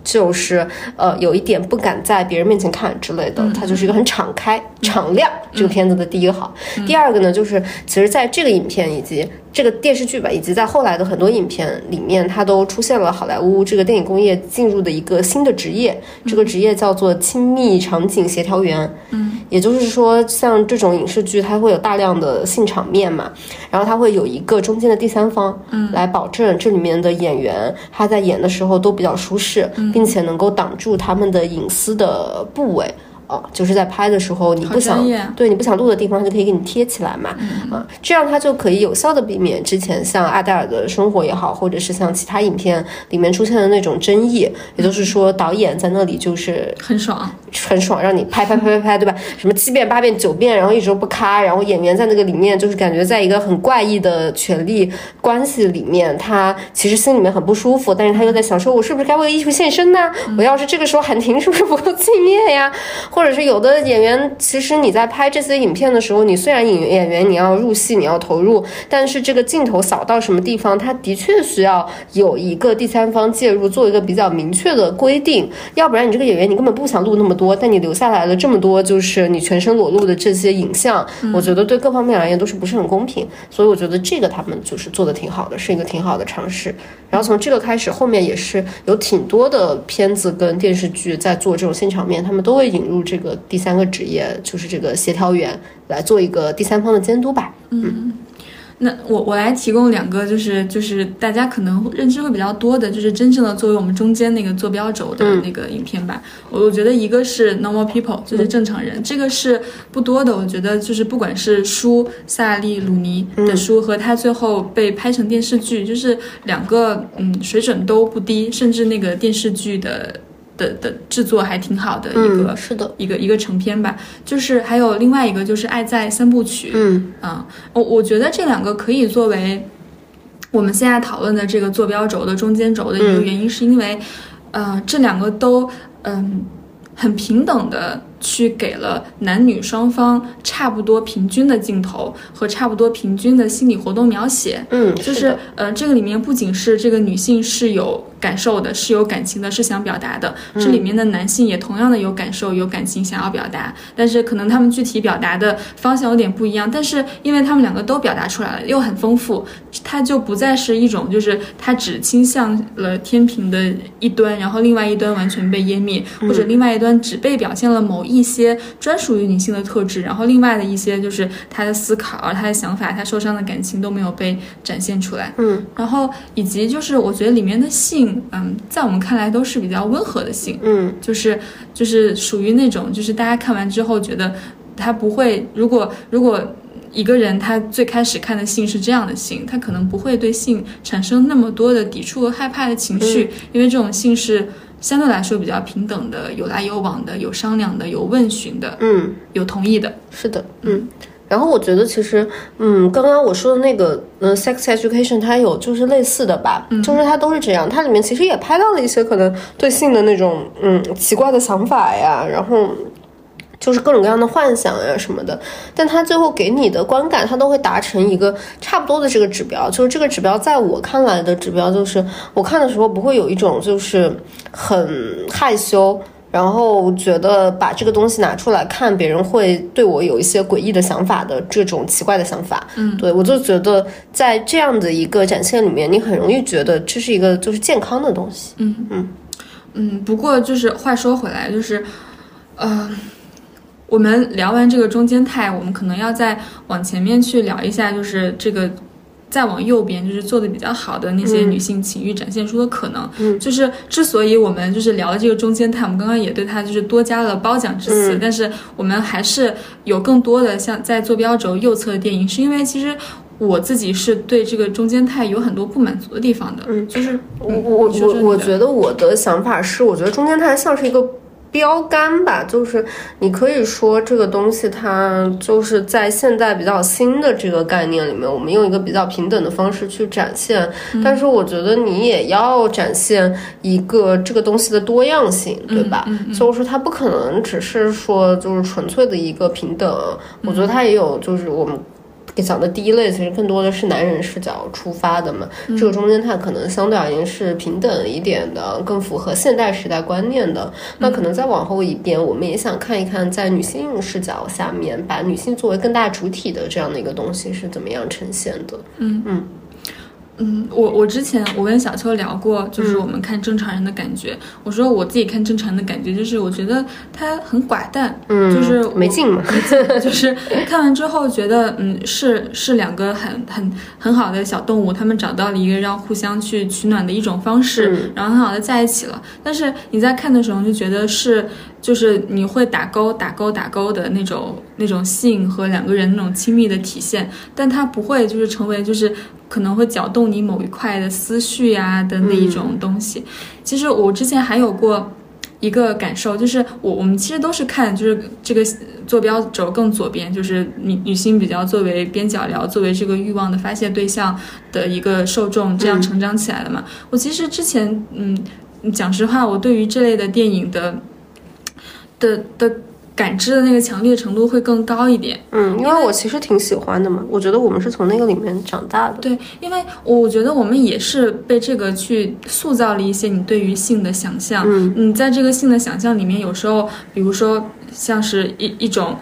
[0.01, 6.51] 就是呃，有一点不敢在别人面前看之类的，它就是一个很敞开、敞亮这个片子的第一个好。
[6.87, 18.89] 第二个呢，就是其实在这个影片以及这个电视剧吧，以及在后来的很多影片里面，它都出现了好莱坞这个电影工业进入的一个新的职业，这个职业叫做亲密场景协调员。
[19.11, 23.31] 嗯，也就是说，像这种影视剧，它会有大量的性场面嘛，
[23.69, 29.69] 然后它会有一个中间的第三方，嗯，来保证这里面的演员他在演的时候都比较舒适。
[29.91, 32.85] 并且能够挡住他们的隐私的部位。
[33.29, 37.29] 哦，就是在拍的时候，你不想对你不想录的地方，就可以给你贴起来嘛，
[37.71, 44.49] 啊，这样它就可以有效的避免之前像阿黛尔的生活也好，或者是像其他影片里面出现的那种争议。
[44.75, 47.29] 也就是说，导演在那里就是很爽，
[47.67, 49.13] 很爽，让你拍拍拍拍拍，对吧？
[49.37, 60.09] 什么七遍八遍九遍，然后一直不咔，然后演员在那个里面就是感觉在一个很怪异的权力关系里面，他其实心里面很不舒服，但是他又在想说，我是不是该为艺术献身呢？
[60.37, 62.71] 我要是这个时候喊停，是不是不够 敬业呀？
[63.19, 86.73] 或者是有的演员，其实你在拍这些影片的时候，你虽然演演员你要入戏，你要投入，但是这个镜头扫到什么地方，它的确需要有一个第三方介入，做一个比较明确的规定，要不然你这个演员你根本不想录那么多，但你留下来了这么多，就是你全身裸露的这些影像，我觉得对各方面而言都是不是很公平，所以我觉得这个他们就是做的挺好的，是一个挺好的尝试。
[87.09, 93.35] 然后从这个开始，后面也是有挺多的片子跟电视剧在做这种现场面，他们都会引入这个。
[93.47, 97.55] 第三个职业就是这个协调员来做一个第三方的监督吧。
[97.69, 98.11] 嗯，
[98.79, 106.21] 那我我来提供两个，就是就是大家可能认知会比较多的，就是真正的作为我们中间那个坐标轴的那个影片吧。
[106.51, 109.59] 我我觉得一个是 Normal People，就是正常人，这个是
[109.91, 110.35] 不多的。
[110.35, 120.19] 我觉得就是不管是书萨利鲁尼的书和他最后被拍成电视剧，就是两个嗯水准都不低，甚至那个电视剧的。
[120.59, 122.93] 的的制作还挺好的一个是的。
[122.97, 127.13] 一个一个成片吧，就是还有另外一个就是《爱在三部曲》，嗯。
[127.21, 129.65] 啊，我我觉得这两个可以作为
[130.51, 133.97] 我们现在讨论的这个坐标轴的中间轴的一个原因，是因为
[134.51, 135.67] 呃这两个都
[136.03, 136.45] 嗯
[136.93, 138.03] 很平等的。
[138.19, 159.45] 去给了男女双方差不多平均的镜头和差不多平均的心理活动描写，嗯，就是呃，这个里面不仅是这个女性是有感受的，是有感情的，是想表达的，这里面的男性也同样的有感受、有感情，想要表达，但是可能他们具体表达的方向有点不一样，但是因为他们两个都表达出来了，又很丰富，
[159.83, 168.03] 它就不再是一种就是它只倾向了天平的一端，然后另外一端完全被湮灭，或者另外一端只被表现了某。
[168.09, 175.33] 一些专属于女性的特质，然后另外的一些就是她的思考、她的想法、她受伤的感情都没有被展现出来。
[175.37, 180.59] 嗯，然后以及就是我觉得里面的性，嗯，在我们看来都是比较温和的性。
[180.63, 181.39] 嗯，就是
[181.73, 184.33] 就是属于那种就是大家看完之后觉得
[184.75, 186.41] 他不会，如果如果
[186.91, 194.49] 一个人他最开始看的性是这样的性，他可能不会对性产生那么多的抵触和害怕的情绪，因为这种性是。
[194.81, 200.87] 相对来说比较平等的，有来有往的，有商量的，有问询的，嗯，有同意的，是的，嗯。
[201.27, 212.69] 然后我觉得其实，嗯，刚刚我说的那个，嗯，sex education，它有就是类似的吧，就是它都是这样，它里面其实也拍到了一些可能对性的那种，嗯，奇怪的想法呀，然后。
[213.59, 215.37] 就是各种各样的幻想呀什么的，
[215.75, 219.69] 但他最后给你的观感，他都会达成一个差不多的这个指标。
[219.69, 224.15] 就是这个指标，在我看来的指标，就是我看的时候不会有一种就是
[224.49, 224.89] 很
[225.29, 225.99] 害羞，
[226.31, 232.65] 然后觉得把这个东西拿出来看，别人会对我有一些诡异的想法的这种奇怪的想法。
[232.77, 238.53] 嗯，对我就觉得在这样的一个展现里面，你很容易觉得这是一个就是健康的东西。
[238.57, 239.09] 嗯嗯
[239.73, 240.03] 嗯。
[240.05, 241.83] 不过就是话说回来，就是
[242.55, 242.89] 呃。
[243.89, 248.69] 我们聊完这个中间态，我们可能要再往前面去聊一下，就是这个
[249.29, 253.09] 再往右边，就是做的比较好的那些女性情欲展现出的可能。
[253.17, 262.95] 嗯，就是之所以我们就是聊了这个中间态，我们刚刚也对它就是多加了褒奖之词，但是我们还是有更多的像在坐标轴右侧的电影，是因为其实
[263.37, 266.63] 我自己是对这个中间态有很多不满足的地方的。
[266.67, 271.03] 嗯，就是我我我我觉得我的想法是，我觉得中间态像是一个。
[271.51, 272.85] 标杆吧，就是
[273.19, 280.69] 你可以说这个东西，它就是在现在比较新的这个概念里面，我们用一个比较平等的方式去展现。
[281.03, 286.07] 但是我觉得你也要展现一个这个东西的多样性，对吧？
[286.37, 291.79] 就是它不可能只是说就是纯粹的一个平等，我觉得它也有就是我们。
[292.41, 295.47] 讲的第一类其实更多的是男人视角出发的嘛，
[295.77, 300.71] 这个中间态可能相对而言是平等一点的，更符合现代时代观念的。
[300.97, 308.79] 那可能再往后一边，我们也想看一看，在女性视角下面，把女性作为更大主体的这样的一个东西是怎么样呈现的。
[308.97, 309.47] 嗯嗯。
[310.39, 314.37] 嗯，我我之前我跟小秋聊过，就是我们看正常人的感觉。
[314.63, 319.43] 我说我自己看正常人的感觉，就是我觉得他很寡淡，嗯，就是没劲嘛，
[320.01, 329.21] 就是看完之后觉得，嗯，是是两个很很很好的小动物，他们找到了一个让互相去取暖的一种方式，然后很好的在一起了。
[329.43, 331.47] 但是你在看的时候就觉得是。
[331.81, 339.13] 就是你会打勾、打勾、打勾的那种、那种性和两个人那种亲密的体现，但它不会就是成为就是
[339.47, 343.23] 可能会搅动你某一块的思绪呀的那一种东西。
[343.63, 345.09] 其实我之前还有过
[345.61, 348.61] 一个感受，就是我我们其实都是看就是这个
[349.07, 354.37] 坐标轴更左边，就是女女性比较作为边角料，作为这个欲望的发泄对象
[354.71, 356.83] 的一个受众这样成长起来的嘛。
[357.09, 358.37] 我其实之前嗯
[358.91, 361.01] 讲实话，我对于这类的电影的。
[362.19, 362.71] 的的
[363.15, 379.17] 感知的那个强烈程度会更高一点，嗯，因为我其实挺喜欢的嘛，我觉得我们是从那个里面长大的，对，因为我觉得我们也是被这个去塑造了一些你对于性的想象，嗯，你在这个性的想象里面，有时候，比如说像是一一种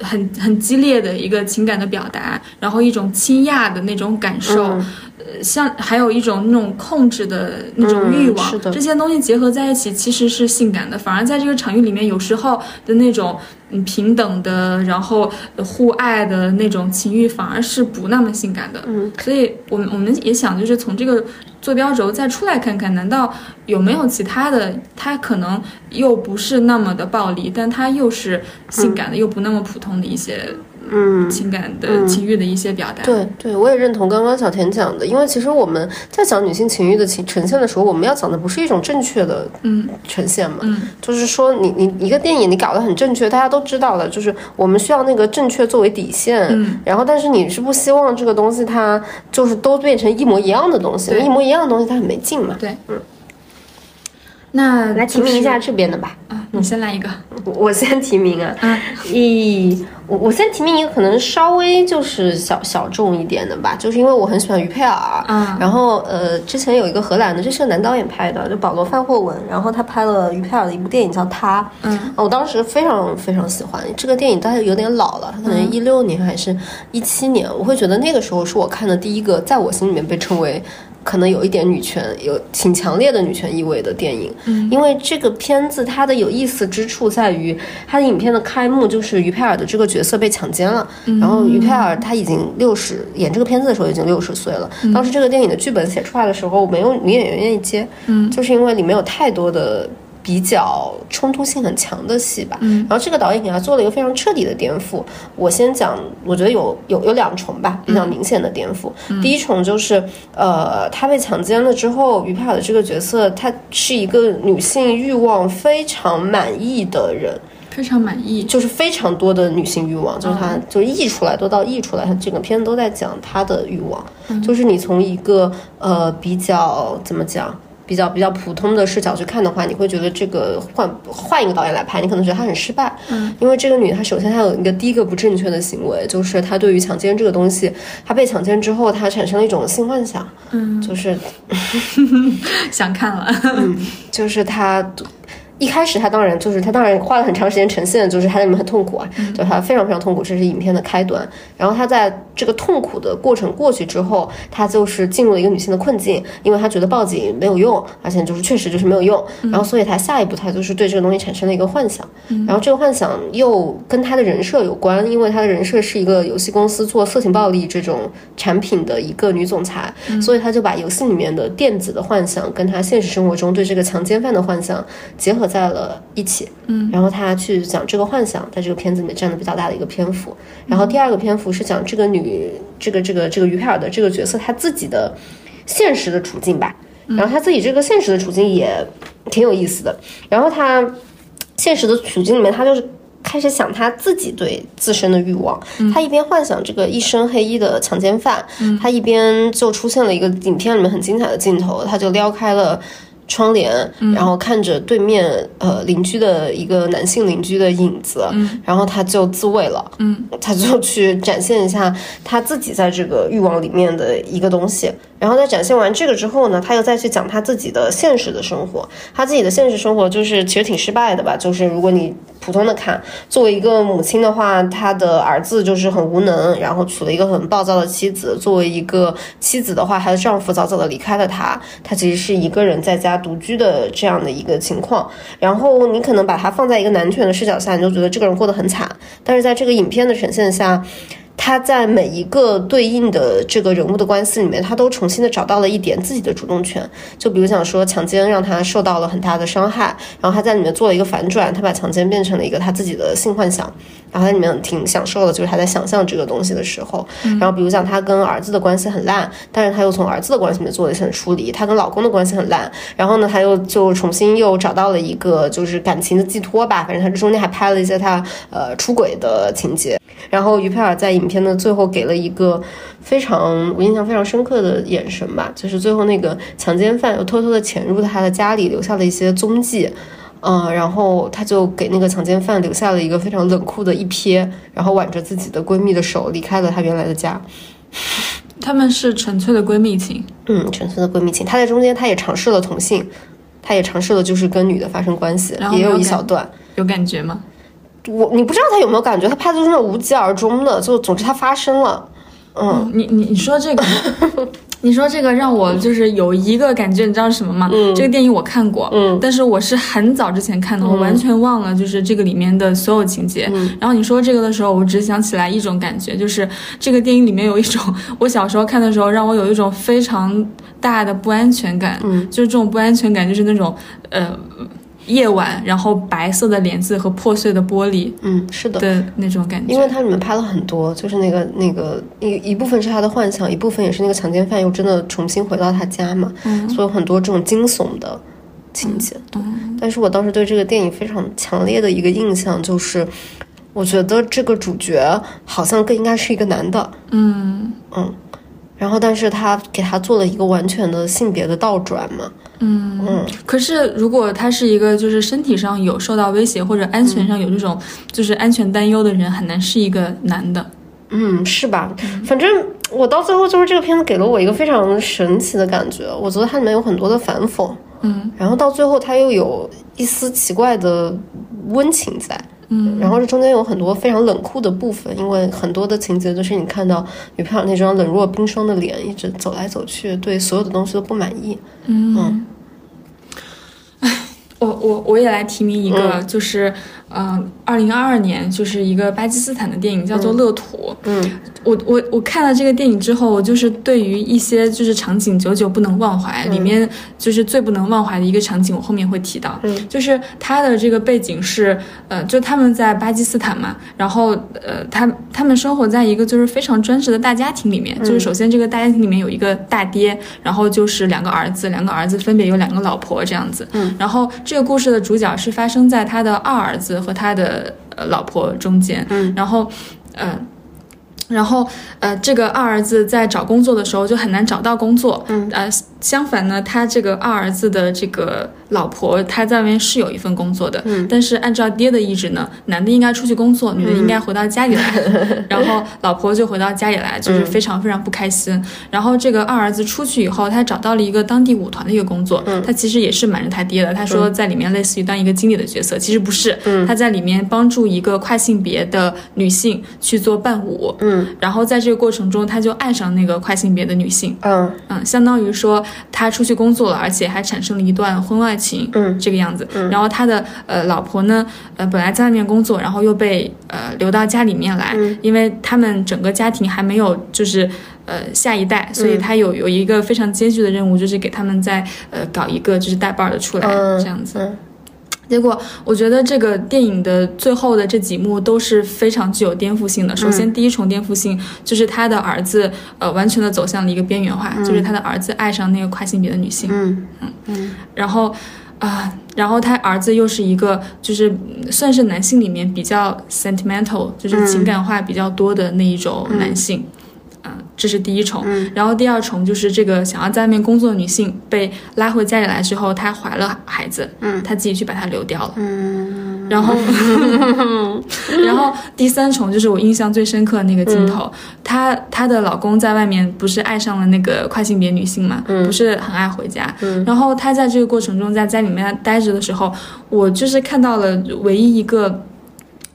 [0.00, 4.64] 很很激烈的一个情感的表达，然后一种倾轧的那种感受。
[4.64, 10.96] 呃像还有一种那种控制的那种欲望，这些东西结合在一起，其实是性感的。
[10.96, 13.38] 反而在这个场域里面，有时候的那种
[13.70, 18.82] 嗯平等的，然后互爱的那种情欲，反而是不那么性感的。
[18.86, 21.22] 嗯，所以我们我们也想，就是从这个
[21.60, 23.32] 坐标轴再出来看看，难道
[23.66, 24.74] 有没有其他的？
[24.96, 30.54] 它可能又不是那么的暴力，但它又是性感的，又不那么普通的一些。
[30.90, 39.88] 嗯，情感的情欲的一些表达，对对，我也认同刚刚小田讲的，因为其实我们在讲女性情欲的情呈现的时候，我们要讲的不是一种正确的嗯。
[40.08, 53.00] 呈现嘛，嗯，就是说你你一个电影你搞得很正确，大家都知道了，就是我们需要那个正确作为底线，嗯，然后但是你是不希望这个东西它就是都变成一模一样的东西，一模一样的东西它很没劲嘛，对，嗯。
[54.52, 56.16] 那来提名一下这边的吧。
[56.28, 57.08] 啊，你先来一个，
[57.44, 58.54] 我先提名啊。
[58.60, 65.24] 啊，一，我我先提名一个可能稍微就是小小众一点的吧，就是因为我很喜欢于佩尔。
[65.28, 71.68] 嗯，然后呃，之前有一个荷兰的，这是个男导演拍的，就保罗范霍文，然后他拍了于佩尔的一部电影叫他。
[71.82, 76.56] 嗯，我当时非常非常喜欢这个电影，但是有点老了，它可能一六年还是
[76.90, 80.62] 一七年，我会觉得那个时候是我看的第一个，在我心里面被称为。
[81.02, 90.86] 可能有一点女权，有挺强烈的女权意味的电影，嗯，因为这个片子它的有意思之处在于，它的影片的开幕就是于佩尔的这个角色被强奸了，
[91.20, 99.88] 然后于佩尔他已经六十，演这个片子的时候已经六十岁了，当时这个电影的剧本写出来的时候，没有女演员愿意接，嗯，就是因为里面有太多的。
[100.22, 105.02] 比较冲突性很强的戏吧，嗯，然后这个导演给他做了一个非常彻底的颠覆。
[105.36, 108.90] 我先讲，我觉得有有有两重吧，比较明显的颠覆。
[109.22, 110.02] 第一重就是，
[110.34, 117.38] 呃，他被强奸了之后，于佩尔的这个角色，她是一个女性欲望非常满意的人。
[117.70, 124.04] 非常满意，就是非常多的女性欲望，就是她就是溢出来，都到溢出来，他整个片子都在讲她的欲望，
[124.42, 127.56] 就是你从一个呃比较怎么讲？
[127.90, 132.96] 比较比较普通的视角去看的话，你会觉得这个换换一个导演来拍，你可能觉得他很失败。
[133.08, 137.72] 嗯，因为这个女她首先她有一个第一个不正确的行为，就是她对于强奸这个东西，
[138.06, 140.24] 她被强奸之后，她产生了一种性幻想。
[140.52, 141.18] 嗯，就是
[142.70, 143.26] 想看了。
[143.56, 143.76] 嗯，
[144.12, 144.88] 就是她。
[145.60, 149.06] 一开始他当然就是他当然花了很长时间呈现，就是他在里面很痛苦啊，
[149.36, 151.28] 就他非常非常痛苦，这是影片的开端。
[151.58, 159.22] 然后他在这个痛苦的过程过去之后，他就是进入了一个女性的困境，因为他觉得报警没有用，而且就是确实就是没有用。
[159.42, 162.08] 然后所以他下一步他就是对这个东西产生了一个幻想，
[162.46, 169.92] 然后这个幻想又跟他的人设有关，因为他的人设是一个游戏公司做色情暴力这种产品的一个女总裁，
[170.22, 174.82] 所以他就把游戏里面的电子的幻想跟他现实生活中对这个强奸犯的幻想
[175.18, 175.49] 结合。
[175.50, 180.34] 在了一起，嗯，然后他去讲这个幻想，在这个片子里面占的比较大的一个篇幅。
[180.68, 185.12] 然后第二个篇幅是讲这个女，这个这个这个于佩尔的这个角色，她自己的
[185.66, 186.74] 现实的处境吧。
[187.08, 188.86] 然后她自己这个现实的处境也
[189.32, 189.98] 挺有意思的。
[190.28, 190.88] 然后她
[191.56, 192.88] 现实的处境里面，她就是
[193.22, 195.60] 开始想她自己对自身的欲望。
[195.92, 198.44] 她一边幻想这个一身黑衣的强奸犯，
[198.80, 202.80] 她一边就出现了一个影片里面很精彩的镜头，她就撩开了。
[203.30, 203.72] 窗帘，
[204.12, 208.28] 然后看着对面呃邻居的一个男性邻居的影子，
[208.64, 214.90] 然后他就自慰了，嗯，他就去展现一下他自己在这个欲望里面的一个东西。
[215.20, 218.88] 然后在展现完这个之后呢，他又再去讲他自己的现实的生活。
[219.14, 221.36] 他自己的现实生活就是其实挺失败的吧。
[221.36, 222.12] 就是如果你
[222.50, 228.36] 普通的看，作为一个母亲的话，她的儿子就是很无能，然后娶了一个很暴躁的妻子。
[228.36, 235.08] 作为一个妻子的话，她的丈夫早早的离开了她，她其实是一个人在家独居的这样的一个情况。
[235.38, 238.90] 然后你可能把她放在一个男权的视角下，你就觉得这个人过得很惨。
[239.22, 240.82] 但是在这个影片的呈现下。
[241.42, 246.86] 他在每一个对应的这个人物的关系里面，他都重新的找到了一点自己的主动权。
[247.16, 253.72] 就比如讲说，强奸让他受到了很大的伤害，然后他在里面做了一个反转，他把强奸变成了一个他自己的性幻想，
[254.12, 257.08] 然后在里面挺享受的，就是他在想象这个东西的时候。
[257.22, 261.50] 然后比如讲他跟儿子的关系很烂，但是他又从儿子的关系里面做了一些处理。
[261.50, 266.84] 他跟老公的关系很烂，然后呢他又就重新又找到了一个就是感情的寄托吧。
[266.84, 269.98] 反正他这中间还拍了一些他呃出轨的情节。
[270.28, 272.60] 然后于佩尔在影片的最后给了一个
[273.00, 279.88] 非常我印象非常深刻的眼神吧，就是最后那个强奸犯又偷偷的潜入他的家里，留下了一些踪迹，
[280.40, 287.40] 嗯，然后他就给那个强奸犯留下了一个非常冷酷的一瞥，然后挽着自己的闺蜜的手离开了他原来的家。
[288.60, 291.46] 他们是纯粹的闺蜜情，嗯，纯粹的闺蜜情。
[291.46, 293.08] 他在中间他也尝试了同性，
[293.62, 297.40] 他也尝试了就是跟女的发生关系，也有一小段，有感觉吗？
[298.08, 302.08] 我你不知道他有没有感觉，他拍的就是无疾而终的，就总之他发生了。
[302.54, 303.84] 嗯，你你你说这个，
[304.82, 307.70] 你说这个让我就是有一个感觉，你知道是什么吗？
[307.72, 313.48] 嗯，这个电影我看过，嗯，但是我是很早之前看的，我完全忘了就是这个里面的所有情节。
[313.78, 316.46] 然后你说这个的时候，我只想起来一种感觉，就是
[316.80, 317.80] 这个电影里面有一种
[318.18, 320.44] 我小时候看的时候，让我有一种非常
[320.80, 322.00] 大的不安全感。
[322.02, 323.74] 嗯，就是这种不安全感，就是那种
[324.10, 324.36] 呃。
[325.10, 328.80] 夜晚，然后白色的帘子和破碎的玻璃，嗯，是的。
[328.80, 329.72] 的那种感觉。
[329.72, 338.20] 因为它里面拍了很多，就是那个那个一一部分是他的幻想，一部分也是那个强奸犯又真的重新回到他家嘛，嗯，所以很多这种惊悚的
[338.72, 339.16] 情节。
[339.34, 343.06] 嗯，但是我当时对这个电影非常强烈的一个印象就是，
[343.72, 347.72] 我觉得这个主角好像更应该是一个男的，嗯。
[347.96, 348.14] 嗯，
[348.76, 352.30] 然后但是他给他做了一个完全的性别的倒转嘛。
[352.60, 357.78] 嗯嗯，可是如果他是一个就是身体上有受到威胁或者安全上有这种
[358.12, 360.64] 就是安全担忧的人，很难是一个男的。
[361.08, 361.92] 嗯，是吧？
[362.24, 362.48] 反正
[362.90, 371.12] 我到最后就是这个片子给了我一个非常神奇的感觉，我觉得它里面有很多的反讽，嗯，然后到最后它又有一丝奇怪的
[371.68, 372.40] 温情在，
[372.70, 377.06] 嗯，然后这中间有很多非常冷酷的部分，因为很多的情节就是你看到
[377.36, 382.46] 女票那张冷若冰霜的脸，一直走来走去，对所有的东西都不满意，嗯。
[384.60, 386.72] 我我我也来提名一个，就是。
[387.10, 390.94] 嗯，二零二二年就是一个巴基斯坦的电影，叫做《乐土》。
[391.04, 396.88] 嗯，我我我看了这个电影之后，我就是对于一些就是场景久久不能忘怀，里面
[397.18, 399.58] 就是最不能忘怀的一个场景，我后面会提到。
[399.62, 401.76] 嗯，就是它的这个背景是，
[402.08, 404.30] 呃，就他们在巴基斯坦嘛，然后
[404.64, 413.66] 呃，他他们生活在一个就是非常专制的大家庭里面，就是首先这个大家庭里面有一个大爹，然后就是两个儿子，两个儿子分别有两个老婆这样子。
[413.72, 419.70] 嗯，然后这个故事的主角是发生在他的二儿子和他的呃老婆中间，嗯，然后，
[420.14, 420.38] 呃。
[421.28, 421.66] 然后，
[422.00, 425.24] 呃，这个二儿子在找工作的时候就很难找到工作。
[425.28, 430.82] 嗯，呃，相反呢，他这个二儿子的这个老婆，他在外面是有一份工作的。
[430.84, 434.82] 嗯，但是按照爹的意志呢，男的应该出去工作，女的应该回到家里来。
[435.48, 438.60] 然后老婆就回到家里来，就是非常非常不开心。
[438.90, 442.42] 然后这个二儿子出去以后，他找到了一个当地舞团的一个工作。
[442.46, 443.94] 嗯，他其实也是瞒着他爹的。
[443.94, 446.58] 他说在里面类似于当一个经理的角色，其实不是。
[446.64, 450.92] 嗯，他在里面帮助一个跨性别的女性去做伴舞。
[451.00, 451.09] 嗯，
[451.40, 454.36] 然后在这个过程中，他就爱上那个跨性别的女性。
[454.42, 458.88] 嗯嗯，相当于说他出去工作了，而且还产生了一段婚外情。
[458.92, 459.66] 嗯，这个样子。
[459.90, 461.46] 然后他的呃老婆呢，
[461.76, 467.68] 呃本来在外面工作，然后又被呃留到家里面来，因为他们整个家庭还没有就是
[468.06, 473.66] 呃下一代，所以他有有一个非常艰巨的任务，就是给他们在呃搞一个就是带伴儿的出来，
[473.98, 474.38] 这样子。
[474.38, 474.56] 嗯
[475.30, 480.16] 结果，我觉得这个电影的最后的这几幕都是非常具有颠覆性的。
[480.16, 482.68] 首先，第一重颠覆性就是他的儿子，
[482.98, 486.68] 呃，完全的走向了一个边缘化，就是他的儿子爱上那个跨性别的女性。
[486.72, 487.70] 嗯嗯嗯。
[487.94, 488.34] 然后，
[488.80, 496.80] 啊、然后他儿子又是一个，就是嗯算是男性里面比较 sentimental，就是情感化比较多的那一种男性。
[496.80, 496.98] 啊、
[497.80, 498.44] 这是第一重。
[498.74, 505.54] 然后第二重就是这个想要在外面工作的女性被拉回家里来之后，她怀了孩子，嗯她自己去把她流掉了。
[505.56, 506.74] 嗯然后，
[508.44, 511.30] 然后第三重就是我印象最深刻的那个镜头，
[511.64, 516.74] 她她的老公在外面不是爱上了那个跨性别女性嘛，不是很爱回家。
[517.06, 519.72] 然后她在这个过程中在家里面待着的时候，
[520.10, 522.26] 我就是看到了唯一一个。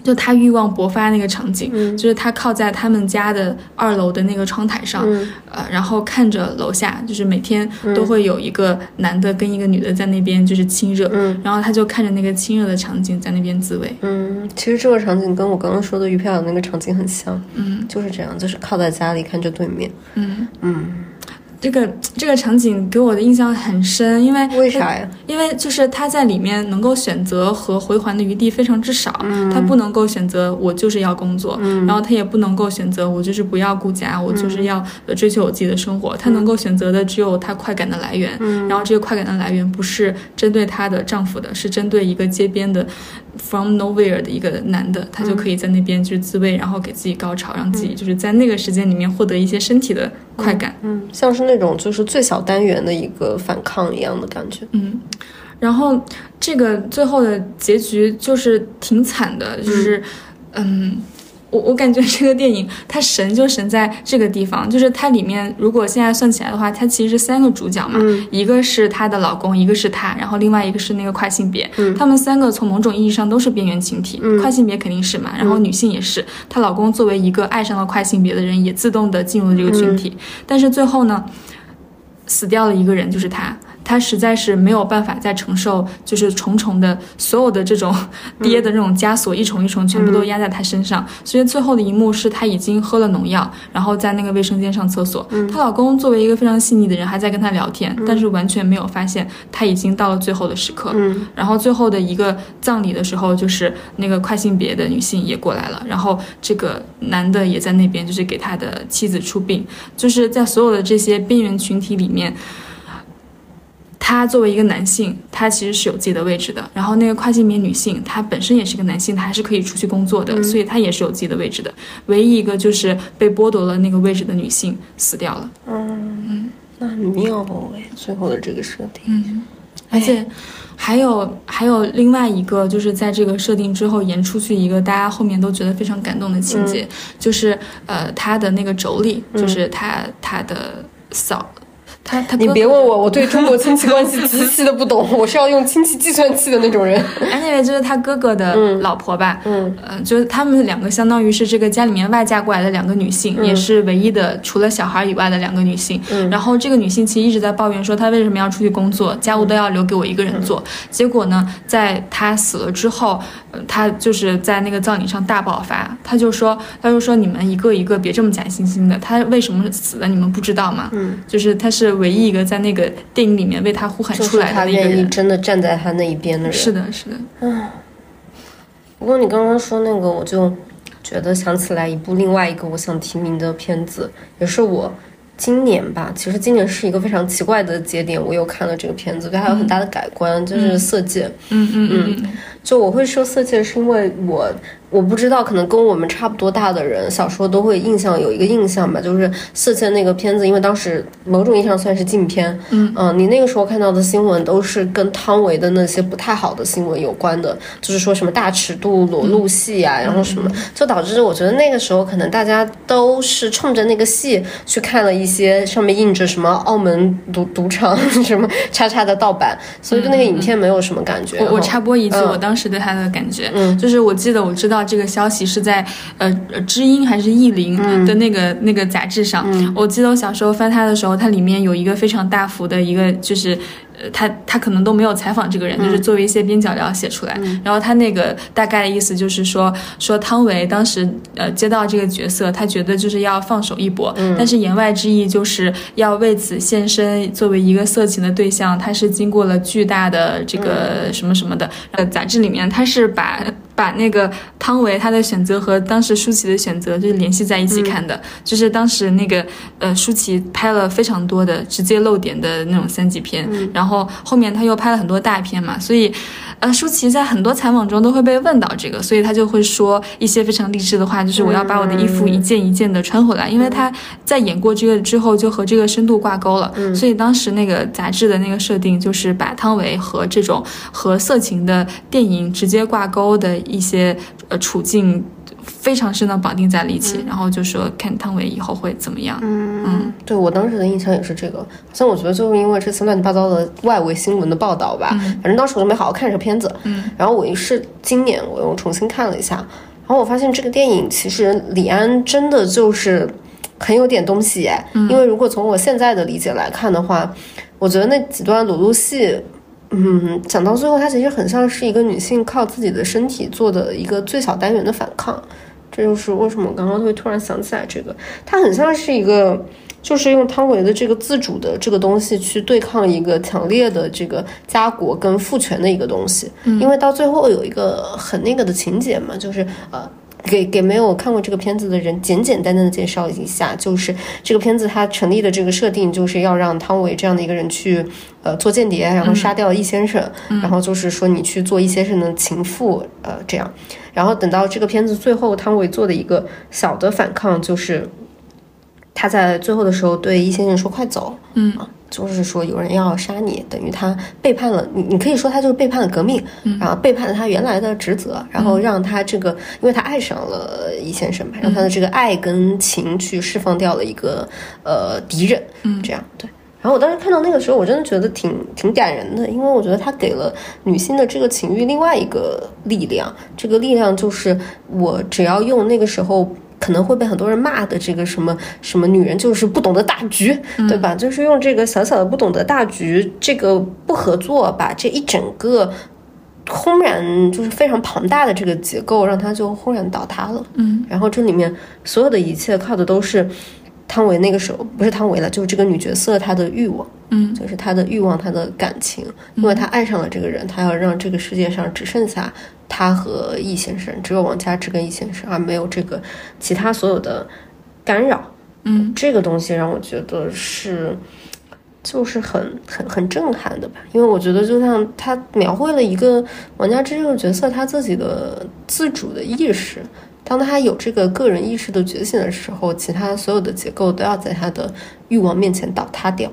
[0.06, 5.04] 就他欲望勃发那个场景，就是他靠在他们家的二楼的那个窗台上，
[5.52, 11.42] 呃，然后看着楼下，就是每天都会有一个男的跟一个女的在那边就是亲热，嗯。
[11.44, 17.84] 然后他就看着那个亲热的场景在那边自慰，嗯，其实这个场景跟我刚刚说的于飘的那个场景很像，嗯。
[17.90, 19.90] 就是这样，就是靠在家里看着对面。
[20.16, 20.86] 嗯，嗯，
[21.66, 25.10] 这个这个场景给我的印象很深，因为为啥呀？
[25.26, 29.12] 因为就是他在里面能够选择和回环的余地非常之少，
[29.52, 38.38] 他不能够选择我就是要工作，然后他也不能够选择我就是不要顾家，我就是要呃追求我自己的生活，他能够选择的只有他快感的来源，
[38.70, 42.86] 然后这个快感的来源不是针对她的丈夫的，是针对一个街边的
[43.50, 50.76] from nowhere 的一个男的，他就可以在那边就是自慰，然后给自己高潮，让自己就是在那个时间里面获得一些身体的快感。
[50.82, 54.68] 嗯，像是那种就是最小单元的一个反抗一样的感觉。
[54.72, 55.00] 嗯，
[55.60, 56.04] 然后
[56.40, 60.02] 这个最后的结局就是挺惨的，就是，
[60.54, 60.98] 嗯。
[61.56, 68.00] 我我感觉这个电影它神就神在这个地方，就是它里面如果现在算起来的话，它其实是三个主角嘛，
[68.30, 81.24] 一个是她的老公，一个是她，然后另外一个是那个跨性别，他们三个从某种意义上都是边缘群体，跨性别肯定是嘛，然后女性也是，她老公作为一个爱上了跨性别的人，也自动的进入了这个群体，但是最后呢，
[82.28, 83.58] 死掉了一个人，就是他。
[83.86, 87.96] 他实在是没有办法再承受，就是重重的所有的这种
[88.42, 91.06] 爹的这种枷锁，一重一重全部都压在他身上。
[91.24, 95.26] 所以最后的一幕是他已经喝了农药，然后在那个卫生间上厕所。
[95.52, 100.92] 她老公作为一个非常细腻的人，还在跟她聊天，但是完全没有发现他已经到了最后的时刻。
[100.96, 109.64] 嗯然后最后的一个葬礼的时候，就是那个跨性别的女性也过来了，然后这个男的也在那边，就是给他的妻子出殡，
[109.96, 112.36] 就是在所有的这些边缘群体里面。
[113.98, 116.70] 他作为一个男性，他其实是有自己的位置的。
[116.74, 121.74] 然后那个跨性别女性，她本身也是个男性，她还是可以出去工作的，所以她也是有自己的位置的。
[122.06, 125.50] 唯一一个就是被剥夺了那个位置的女性死掉了。
[125.68, 127.42] 嗯，那很妙
[127.76, 129.04] 哎，最后的这个设定。
[129.08, 129.44] 嗯，
[129.90, 130.24] 而且
[130.76, 136.88] 还有还有另外一个，就是在这个设定之后延出去一个大家后面都觉得非常感动的情节，
[137.18, 141.50] 就是呃他的那个妯娌，就是他他的嫂。
[142.08, 147.04] 他他你别问我，我对中国亲戚关系极其的不懂， 我是要用亲戚计算器的那种人。
[147.34, 156.00] anyway 就是他哥哥的老婆吧，嗯呃，就是他们两个相当于是这个家里面外嫁过来的两个女性，也是唯一的除了小孩以外的两个女性。
[156.12, 160.64] 嗯然后这个女性其实一直在抱怨说，她为什么要出去工作，家务都要留给我一个人做。
[160.92, 170.90] 结果呢，在她死了之后，呃她就是在那个葬礼上大爆发，她就说，她就说你们一个一个别这么假惺惺的，她为什么死的你们不知道吗？
[170.92, 175.10] 嗯，就是她是唯一一个在那个电影里面为他呼喊出来他愿意的一个人。
[175.10, 176.54] 真的站在他那一边的人。
[176.54, 177.64] 是的，是的，嗯
[178.98, 180.52] 不过你刚刚说那个，我就
[181.04, 184.92] 觉得想起来一部另外一个我想提名的片子，也是我
[185.38, 191.26] 今年吧，其实今年是一个非常奇怪的节点，我又看了这个片子，对它有很大的改观，就是《色戒》。
[191.50, 192.34] 嗯嗯嗯，
[192.64, 194.50] 就我会说《色戒》，是因为我。
[194.90, 202.58] 我不知道，可能跟我们差不多大的人，小时候都会印象有一个印象吧，就是《色戒》那个片子，因为当时某种意义上算是禁片。
[202.70, 221.40] 嗯嗯，你那个时候看到的新闻都是跟汤唯的那些不太好的新闻有关的，就是说什么大尺度裸露戏啊，然后什么，就导致我觉得那个时候可能大家都是冲着那个戏去看了一些上面印着什么澳门赌赌场什么叉叉的盗版，所以对那个影片没有什么感觉。
[221.40, 224.75] 我我插播一句，我当时对他的感觉，嗯，就是我记得我知道。
[224.84, 225.86] 这个消息是在
[226.18, 226.32] 呃
[226.68, 229.46] 知音还是意林的那个那个杂志上，
[229.76, 233.58] 我记得我小时候翻它的时候，它里面有一个非常大幅的一个就是。
[233.98, 237.40] 呃，他他可能都没有采访这个人，就是作为一些边角料写出来。
[237.64, 251.70] 然后他那个大概的意思就是说，说汤唯当时呃接到这个角色，他觉得就是要放手一搏，但是言外之意就是要为此献身，作为一个色情的对象，他是经过了巨大的这个什么什么的。
[251.92, 253.42] 呃，杂志里面他是把
[253.76, 254.30] 把那个
[254.66, 259.46] 汤唯她的选择和当时舒淇的选择就是联系在一起看的，就是当时那个
[259.80, 263.86] 呃舒淇拍了非常多的直接露点的那种三级片，然后。
[263.86, 266.12] 然后后面他又拍了很多大片嘛，所以，
[266.60, 273.94] 呃，舒淇在很多采访中都会被问到这个，所以他就会说一些非常励志的话，就是我要把我的衣服一件一件的穿回来，因为他
[274.24, 284.18] 在演过这个之后就和这个深度挂钩了，所以当时那个杂志的那个设定就是把汤唯和这种和色情的电影直接挂钩的一些
[284.50, 285.24] 呃处境。
[285.68, 289.40] 非常深的绑定在了一起，然后就说看汤唯以后会怎么样。
[289.42, 291.58] 嗯嗯，对我当时的印象也是这个。
[291.60, 295.10] 好像我觉得就是因为这次乱七八糟的外围新闻的报道吧，
[295.42, 296.72] 反正当时我就没好好看这个片子。
[296.84, 303.28] 嗯，然后我于是今年我又重新看了一下，然后我发现这个电影其实李安真的就是
[303.80, 304.86] 很有点东西哎。
[304.94, 307.32] 因为如果从我现在的理解来看的话，
[307.80, 309.36] 我觉得那几段裸露戏。
[309.92, 315.42] 嗯，讲到最后，它其实很像是一个女性靠自己的身体做的一个最小单元的反抗。
[315.92, 318.14] 这就是为什么我刚刚会突然想起来这个，
[318.46, 319.66] 它很像是一个，
[320.02, 326.52] 就是用汤唯的这个自主的这个东西去对抗一个强烈的这个家国跟父权的一个东西。
[326.66, 330.10] 因为到最后有一个很那个的情节嘛，就是呃。
[330.46, 338.06] 给给没有看过这个片子的人简简单单的介绍一下，就是这个片子它成立的这个设定，就是要让汤唯这样的一个人去，
[338.44, 340.32] 呃，做间谍，然后杀掉易先生，
[340.62, 343.74] 然后就是说你去做易先生的情妇，呃，这样，
[344.14, 348.08] 然后等到这个片子最后，汤唯做的一个小的反抗，就是
[349.14, 351.74] 他在最后的时候对易先生说：“快走。”嗯。
[352.16, 355.04] 就是说有人要杀你，等于他背叛了你。
[355.04, 356.42] 你可以说他就是背叛了革命，
[356.80, 359.50] 然后背叛了他原来的职责，然后让他这个，
[359.82, 364.48] 因为他爱上了易先生嘛，让他的这个爱跟情去释放掉了一个
[364.84, 366.50] 呃敌人，嗯，这样对。
[366.82, 370.54] 然后我当时看到那个时候，我真的觉得挺挺感人的，因为我觉得他给了
[370.84, 374.58] 女性的这个情欲另外一个力量，这个力量就是
[374.90, 376.50] 我只要用那个时候。
[376.86, 380.56] 可能会被很多人骂的这个什么什么女人就是不懂得大局，
[380.88, 381.16] 对吧？
[381.16, 385.92] 就是用这个小小的不懂得大局，这个不合作，把这一整个
[386.70, 390.64] 轰然就是非常庞大的这个结构，让它就轰然倒塌了。
[390.76, 393.50] 嗯，然后这里面所有的一切靠的都是
[394.08, 399.26] 汤唯那个时候不是汤唯了，就是这个女角色她的欲望，嗯，就是她的欲望，她的感情，
[399.56, 402.54] 因为她爱上了这个人，她要让这个世界上只剩下。
[402.88, 406.22] 他和易先生只有王佳芝跟易先生，而没有这个
[406.60, 407.46] 其他所有的
[408.04, 408.52] 干扰。
[408.84, 411.18] 嗯，这个东西让我觉得是，
[412.04, 414.00] 就是很很很震撼的吧。
[414.12, 416.44] 因为我觉得，就像他描绘了一个
[416.78, 420.04] 王佳芝这个角色，他自己的自主的意识。
[420.44, 424.94] 当他有这个个人意识的觉醒的时候，其他所有的结构都要在他的
[425.30, 426.52] 欲望面前倒塌掉。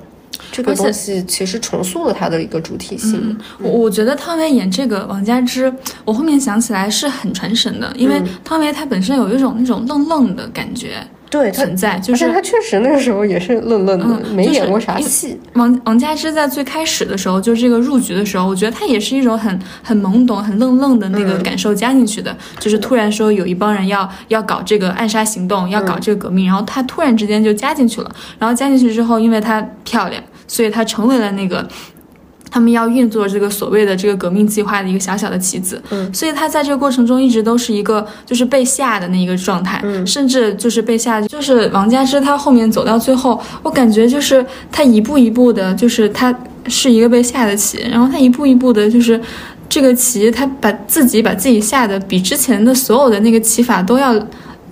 [0.51, 3.37] 这个东西其实重塑了他的一个主体性。
[3.59, 5.73] 我我觉得汤唯演这个王佳芝，
[6.05, 15.35] 我后面想起来是很传神的，因为汤唯她本身有一种那种愣愣的感觉，对存在，就是他确实那个时候也是愣愣的，没演过啥戏。
[15.53, 30.21] 王王佳芝在最开始的时候，就这个入局的时候，我觉得她也是一种很很懵懂、很愣愣的那个感受加进去的，就是突然说有一帮人要要搞这个暗杀行动，要搞这个革命，然后她突然之间就加进去了，然后加进去之后，因为她漂亮。
[30.45, 31.67] 所以她成为了那个
[32.53, 35.81] 他们要运作这个所谓的这个革命计划的一个小小的棋子。
[35.89, 46.31] 嗯，所以他在这个过程中一直都是一个就是被吓的那一个状态，嗯，甚至就是被吓，就是王佳芝她后面走到最后，我感觉就是她一步一步的，就是她
[46.67, 49.19] 是一个被吓的棋，然后她一步一步的，就是
[49.67, 54.13] 这个棋，她把自己把自己吓的比之前的所有的那个棋法都要。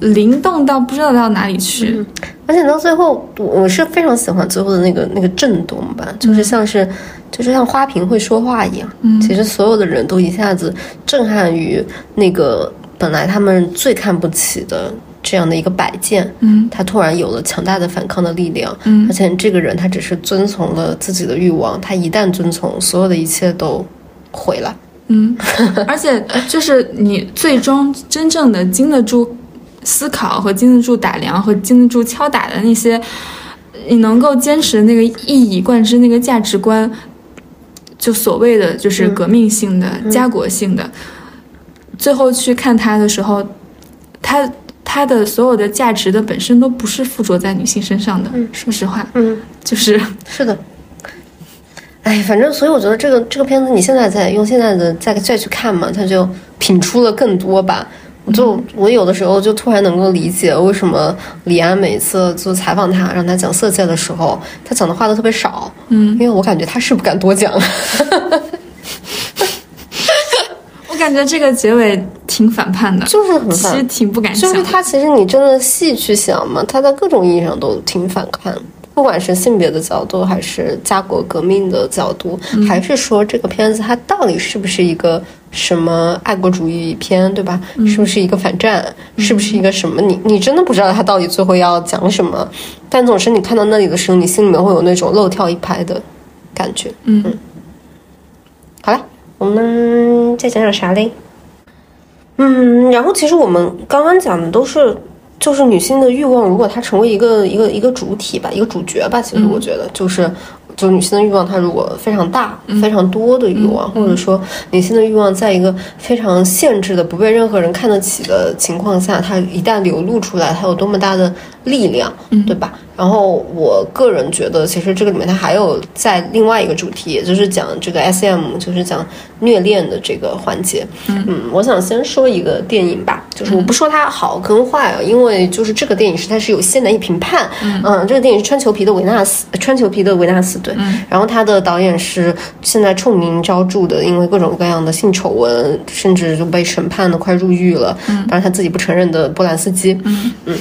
[0.01, 2.05] 灵动到不知道到哪里去。
[2.45, 6.85] 而且到最后，我是非常喜欢最后的那个那个震动吧，就是像是，
[7.31, 8.89] 就是像花瓶会说话一样。
[9.01, 10.73] 嗯，其实所有的人都一下子
[11.05, 11.81] 震撼于
[12.15, 14.93] 那个本来他们最看不起的
[15.23, 16.29] 这样的一个摆件。
[16.41, 18.77] 嗯，他突然有了强大的反抗的力量。
[18.83, 23.85] 嗯，而且这个人他只是遵从了自己的欲望，他一旦遵从，所有的一切都
[24.31, 24.75] 毁了。
[25.07, 25.37] 嗯，
[25.87, 29.37] 而且就是你最终真正的经得住。
[29.83, 33.01] 思考和经得住打量和经得住敲打的那些，
[33.87, 36.89] 你能够坚持那个一以贯之那个价值观，
[37.97, 40.89] 就所谓的就是革命性的、家国性的，
[41.97, 43.43] 最后去看他的时候，
[44.21, 44.51] 他
[44.83, 48.29] 他的所有的价值的本身都不是附着在女性身上的。
[48.51, 50.57] 说实话，嗯，就是 是的。
[52.03, 56.27] 哎，反正所以我觉得这个这个片子，你现在在用现在的再再去看嘛，它就
[56.57, 57.87] 品出了更多吧。
[58.33, 61.15] 就我有的时候就突然能够理解为什么
[61.45, 65.71] 李安每次就采访他，让他讲色戒的时候，他讲的话都特别少。
[65.89, 67.53] 嗯，因为我感觉他是不敢多讲。
[70.87, 74.51] 我感觉这个结尾挺反叛的，就是很其实挺不敢想。
[74.51, 78.55] 就是他其实你真的细去想嘛，他在各种意义上都挺反叛。
[79.01, 87.59] 不管是性别的角度，还是家国革命的角度，还是说这个片子它到底是不是一个什么爱国主义片，对吧？
[87.87, 88.85] 是不是一个反战？
[89.17, 89.99] 是不是一个什么？
[90.03, 92.47] 你你真的不知道它到底最后要讲什么。
[92.91, 95.99] 但总是你看到那里的时候，你心里面会有那种漏跳一拍的
[96.53, 96.93] 感觉。
[97.05, 97.23] 嗯，
[98.83, 99.03] 好了，
[99.39, 101.11] 我们再讲讲啥嘞？
[102.37, 104.95] 嗯，然后其实我们刚刚讲的都是。
[105.41, 110.31] 就是女性的欲望，如果她成为一个一个一个主体吧，一个主角吧，其实我觉得就是。
[110.77, 121.31] 就是女性的欲望，它如果非常大、非常多的欲望，或者说女性的欲望，在一个非常限制的、不被任何人看得起的情况下，它一旦流露出来，它有多么大的
[121.65, 122.11] 力量，
[122.47, 122.73] 对吧？
[123.01, 129.03] 然后我个人觉得，其实这个里面它还有在另外一个主题，也就是讲这个 S.M，就是讲
[129.39, 130.85] 虐恋的这个环节。
[131.07, 137.49] 嗯，我想先说一个电影吧，就是我不说它好跟坏啊，因为就是这个电影是它是有现难以评判。
[137.63, 140.75] 嗯，这个电影是穿裘皮的维纳斯，穿裘皮的维纳斯对。
[140.77, 142.31] 嗯，然后他的导演是
[142.61, 147.97] 现在臭名昭著的，因为各种各样的性丑闻，甚至就被审判的快入狱了。
[148.09, 149.99] 嗯，当然他自己不承认的波兰斯基。
[150.03, 150.57] 嗯嗯，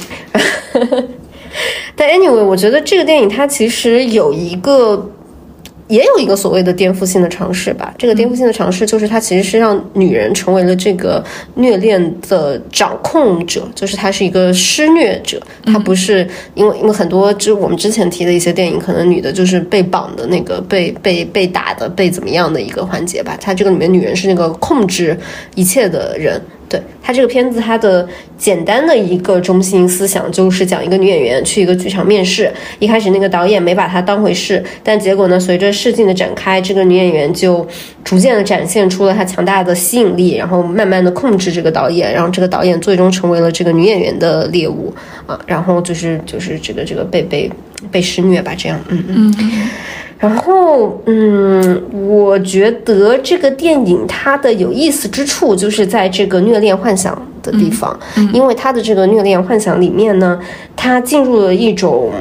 [1.95, 5.11] 但 anyway，我觉得这个电影它其实有一个。
[5.87, 7.93] 也有一个所谓的颠覆性的尝试吧。
[7.97, 11.21] 这个颠覆性的尝试就是，它其实是让女人成为了这个
[11.55, 15.41] 虐恋的掌控者，就是她是一个施虐者。
[15.65, 23.37] 她不是因为因为很多就我们之前提的一些电影，可能女的就是被绑的那个、被被被打的、被怎么样的一个环节吧。
[23.41, 25.19] 它这个里面女人是那个控制
[25.55, 26.41] 一切的人。
[26.71, 28.07] 对他这个片子，它的
[28.37, 32.49] 简单的一个中心思想就是讲一个女演员去一个剧场面试，
[32.79, 37.67] 一开始那个导演没把她当回事，但结果呢，随着试镜的展开，这个女演员就
[38.05, 44.93] 逐渐的展现出了她强大的吸引力，然后慢慢的控制这个导演，然后这个导演最终成为了这个女演员的猎物
[45.27, 47.51] 啊，然后就是就是这个这个被被
[47.91, 49.35] 被施虐吧，这样，嗯嗯。
[50.21, 57.99] 然后，嗯，我觉得这个电影它的有意思之处就是在这个虐恋幻想的地方，
[58.31, 60.39] 因为它的这个虐恋幻想里面呢，
[60.75, 62.11] 它进入了一种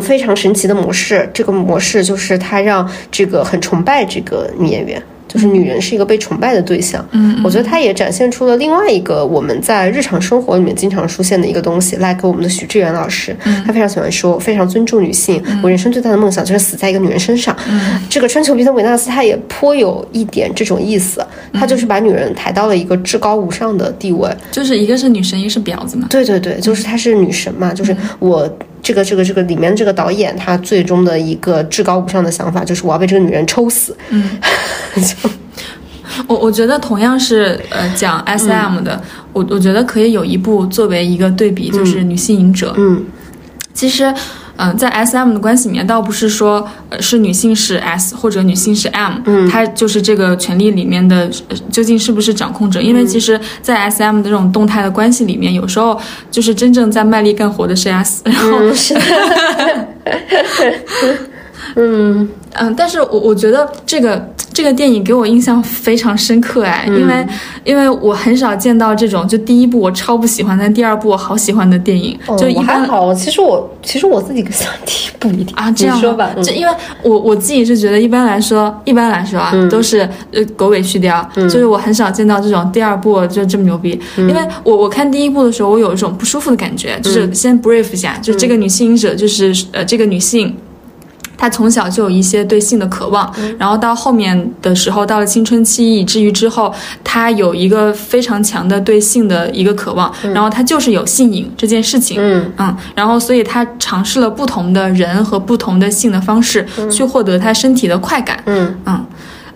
[0.00, 5.02] 非常神奇的模式，这个模式就是它让这个很崇拜这个女演员。
[5.32, 13.34] 就是女人是一个被崇拜的对象，嗯，我觉得她也展现出了另外一个我们在日常生活里面经常出现的一个东西，like 我们的许志远老师，
[13.66, 17.56] 他非常喜欢说，非常尊重女性，我人生最大的梦想就是死在一个女人身上。
[18.10, 26.06] 这个春秋皮特维纳斯，他也颇有一点这种意思，他就是把女人抬到了一个至高无上的地位，就是一个是女神，一个是婊子嘛。
[26.10, 28.46] 对对对，就是她是女神嘛，就是我。
[28.82, 33.96] 这个这个这个里面这个导演他最终的一个至高无上的想法就是我要被这个女人抽死。
[34.10, 34.28] 嗯，
[36.26, 39.00] 我我觉得同样是呃讲 S M 的，
[39.32, 42.72] 我我觉得可以有一部作为一个对比，就是《女性影者》。
[42.76, 43.04] 嗯，
[43.72, 44.12] 其实。
[44.62, 51.28] 嗯，在 S M 的关系里面，倒不是说呃是女性是 S 或者女性是 M，嗯，它就是这个权利里面的
[51.70, 52.80] 究竟是不是掌控者？
[52.80, 55.98] 因为其实，在 S M 的这种动态的关系里面，有时候
[56.30, 58.94] 就是真正在卖力干活的是 S，然后 是，
[61.76, 67.26] 嗯，嗯，但是我我觉得这个这个电影给我印象非常深刻哎，因为
[67.64, 73.12] 因为我很少见到这种就第一部我超不喜欢，但第二部我好喜欢的电影，就一般好。
[73.14, 90.54] 其实我其实我自己喜欢第一部一点啊，这样说吧，就因为我我自己是觉得一般来说一般来说啊都是呃狗尾续貂，就是我很少见到这种第二部就这么牛逼，因为我我看第一部的时候我有一种不舒服的感觉，就是先 brief 一下，就这个女性者就是呃这个女性。
[91.36, 96.72] 她从小就有一些对性的渴望，然后到后面的时候，到了青春期，以至于之后，
[97.02, 102.52] 他有一个非常强的对性的一个渴望，然后他就是有性瘾这件事情，嗯。
[102.58, 108.74] 嗯，然后所以他尝试了不同的人和不同的性的方式，去获得他身体的快感，嗯。
[108.86, 109.04] 嗯。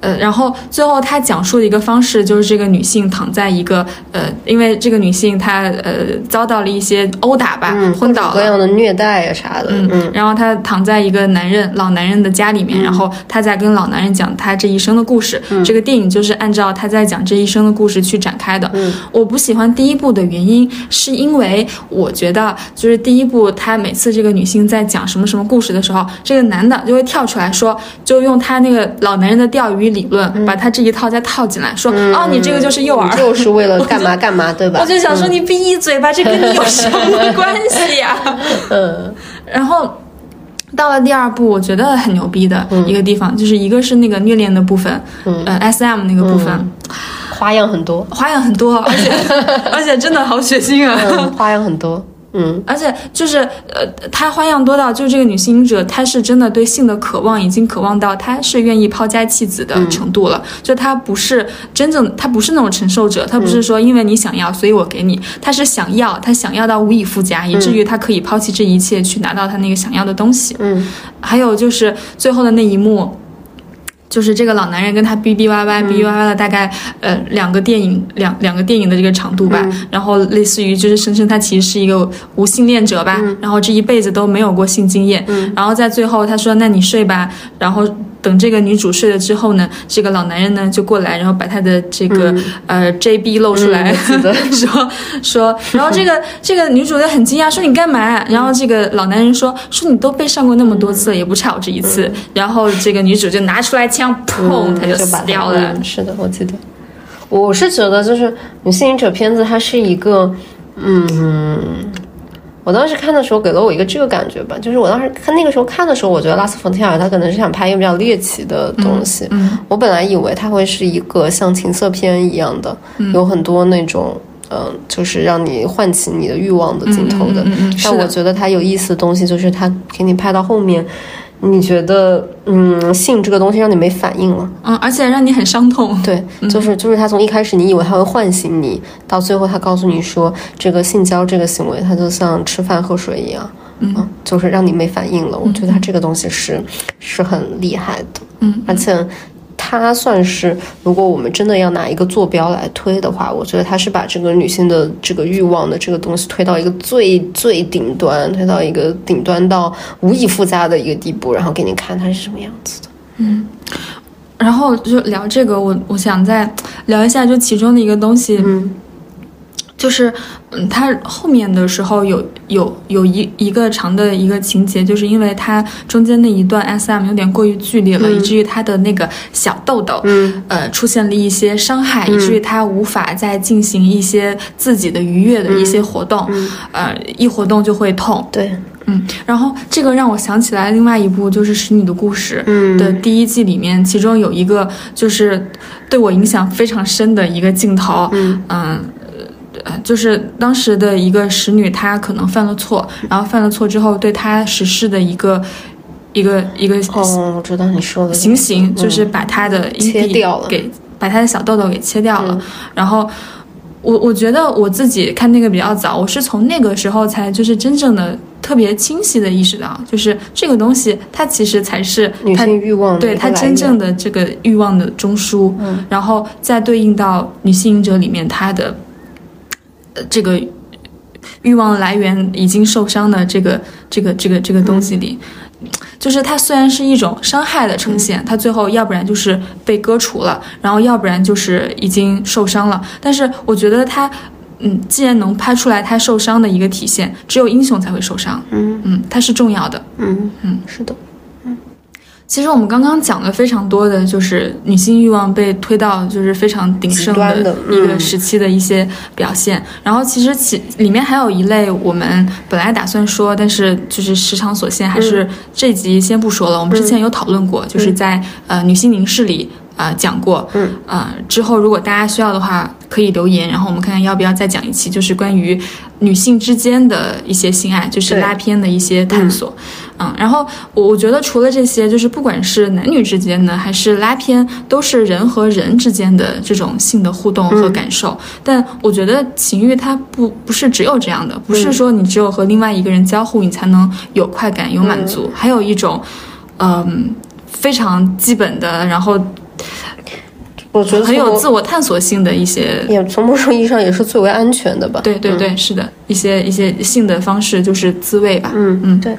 [0.07, 15.43] 呃，然后最后他讲述的一个方式就是这个女性躺在一个呃，因为这个女性她呃遭到了一些殴打吧，昏倒了，各样的虐待呀啥的，嗯嗯，然后她躺在一个男人老男人的家里面，然后她在跟老男人讲她这一生的故事。
[15.65, 18.71] 这个电影就是按照她在讲这一生的故事去展开的。
[18.75, 29.96] 嗯，我不喜欢第一部的原因是因为我觉得就是第一部他每次这个女性在讲什么什么故事的时候，这个男的就会跳出来说，就用他那个老男人的钓鱼。
[29.97, 34.79] 理论把他这一套再套进来，说啊，你这个就是诱饵，就是为了 干嘛干嘛，对吧？
[34.81, 38.17] 我就想说你闭嘴吧，这跟你有什么关系呀？
[38.71, 39.13] 嗯，
[39.45, 39.91] 然后
[40.77, 46.71] 到了第二部，我觉得很牛逼的一个地方，就是一个是那个虐恋的部分，呃，S M 那个部分，
[47.31, 49.11] 花样很多，花样很多，而且
[49.73, 50.97] 而且真的好血腥啊，
[51.37, 52.05] 花样很多。
[52.37, 60.43] 嗯，而且就是呃，她花样多到，就是这个女性者，她是真的对性的渴望已经渴望到，她是愿意抛家弃子的程度了。
[60.63, 70.55] 就她不是真正，她不是那种承受者，她不是说因为你想要，所以我给你，她是想要，她想要到无以复加，以至于她可以抛弃这一切去拿到她那个想要的东西。
[70.59, 70.87] 嗯，
[71.21, 73.17] 还有就是最后的那一幕。
[74.09, 87.29] 就是这个老男人跟他逼逼歪歪、逼逼歪歪了大概呃两个电影两两个电影的这个长度吧，然后类似于就是声称他其实是一个无性恋者吧，然后这一辈子都没有过性经验，然后在最后他说那你睡吧，
[87.59, 87.87] 然后
[88.27, 92.35] 等这个女主睡了之后呢，这个老男人呢就过来，然后把他的这个
[92.67, 93.95] 呃 JB 露出来，
[94.53, 94.91] 说
[95.23, 98.23] 说，然后这个 这个女主就很惊讶，说你干嘛？
[98.29, 103.87] 然后这个老男人说说你都被上过那么多次，也不差我这一次，然后这个女主就拿出来。
[103.87, 105.73] 枪砰，他就死掉了。
[105.83, 106.53] 是的，我记得。
[107.29, 110.35] 我是觉得，就是女性瘾者片子，它是一个，
[110.77, 111.91] 嗯，
[112.67, 119.25] 我当时看的时候给了我一个这个感觉吧，就是我当时看那个时候看的时候，我觉得拉斯冯提尔他可能是想拍一个比较猎奇的东西。
[119.31, 122.77] 嗯，我本来以为他会是一个像情色片一样的，
[123.15, 127.41] 有很多那种，嗯，就是让你唤起你的欲望的镜头的。
[127.45, 127.81] 嗯嗯。
[127.85, 130.85] 但我觉得他有意思的东西就是他给你拍到后面。
[131.41, 136.01] 你觉得，嗯，性这个东西让你没反应了，嗯，而且让你很伤痛。
[136.03, 143.49] 对，就是就是他从一开始你以为他会唤醒你，到最后他告诉你说，这个性交这个行为，它就像吃饭喝水一样，
[143.81, 145.39] 嗯，就是让你没反应了。
[145.39, 146.63] 我觉得他这个东西是
[146.99, 149.07] 是很厉害的，嗯，而且。
[149.57, 162.89] 它算是，如果我们真的要拿一个坐标来推的话，我觉得它是把这个女性的这个欲望的这个东西推到一个最最顶端，推到一个顶端到无以复加的一个地步，然后给你看它是什么样子的。
[163.19, 163.47] 嗯，
[164.39, 166.49] 然后就聊这个，我我想再
[166.87, 168.39] 聊一下，就其中的一个东西。
[168.45, 168.71] 嗯。
[169.77, 170.11] 就是，
[170.53, 186.27] 嗯，他后面的时候有有有一一个长的一个情节，就是因为他中间那一段 S M 有点过于剧烈了，以至于他的那个小豆豆，嗯，呃，出现了一些伤害，以至于他无法再进行一些自己的愉悦的一些活动，
[186.73, 188.27] 呃，一活动就会痛。
[188.33, 188.51] 对，
[188.87, 192.43] 嗯，然后这个让我想起来另外一部就是《使女的故事》
[192.77, 195.51] 的第一季里面，其中有一个就是
[195.91, 198.11] 对我影响非常深的一个镜头，
[198.49, 198.83] 嗯。
[199.83, 205.43] 就是当时的一个使女，她可能犯了错，然后犯了错之后，对她实施的一个
[206.13, 212.41] 一个一个哦，我知道你说的行刑，就是把她的切掉了，给把她的小豆豆给切掉了。
[212.75, 213.09] 然后
[213.83, 225.53] 我我觉得我自己看那个比较早，我是从那个时候才就是真正的特别清晰的意识到，就是这个东西它其实才是女性欲望对它真正的这个欲望的中枢，
[225.89, 228.75] 然后再对应到女性者里面它的。
[230.09, 230.41] 这个
[231.43, 235.19] 欲望来源已经受伤的这个这个这个这个东西里，
[235.99, 242.81] 就是它虽然是一种伤害的呈现，它最后要不然就是被割除了，然后要不然就是已经受伤了。
[243.01, 244.11] 但是我觉得它，
[244.59, 248.43] 嗯，既然能拍出来它受伤的一个体现，只有英雄才会受伤。
[248.51, 249.83] 嗯嗯，它是重要的。
[249.99, 250.95] 嗯嗯，是的。
[252.27, 266.59] 其实我们刚刚讲的非常多的就是女性欲望被推到就是非常鼎盛的一个时期的一些表现，然后其实其里面还有一类我们本来打算说，但是就是时长所限，还是这集先不说了。
[266.59, 269.49] 我们之前有讨论过，就是在呃女性凝视里。
[269.77, 275.61] 啊，讲过，嗯，啊，之后如果大家需要的话，可以留言，然后我们看看要不要再讲一期，就是关于
[275.99, 279.55] 女性之间的一些性爱，就是拉片的一些探索，
[279.99, 288.19] 嗯，然后我我觉得除了这些，就是不管是男女之间的，还是拉片，都是人和人之间的这种性的互动和感受。
[288.43, 296.01] 但我觉得情欲它不不是只有这样的，不是说你只有和另外一个人交互，你才能有快感有满足，还有一种，
[296.59, 297.15] 嗯，
[297.47, 299.23] 非常基本的，然后。
[300.81, 305.01] 我觉得很有自我探索性的一些，也从某种意义上也是最为安全的吧。
[305.03, 308.53] 对对对，是的，一些一些性的方式就是自慰吧。
[308.55, 309.17] 嗯嗯，对，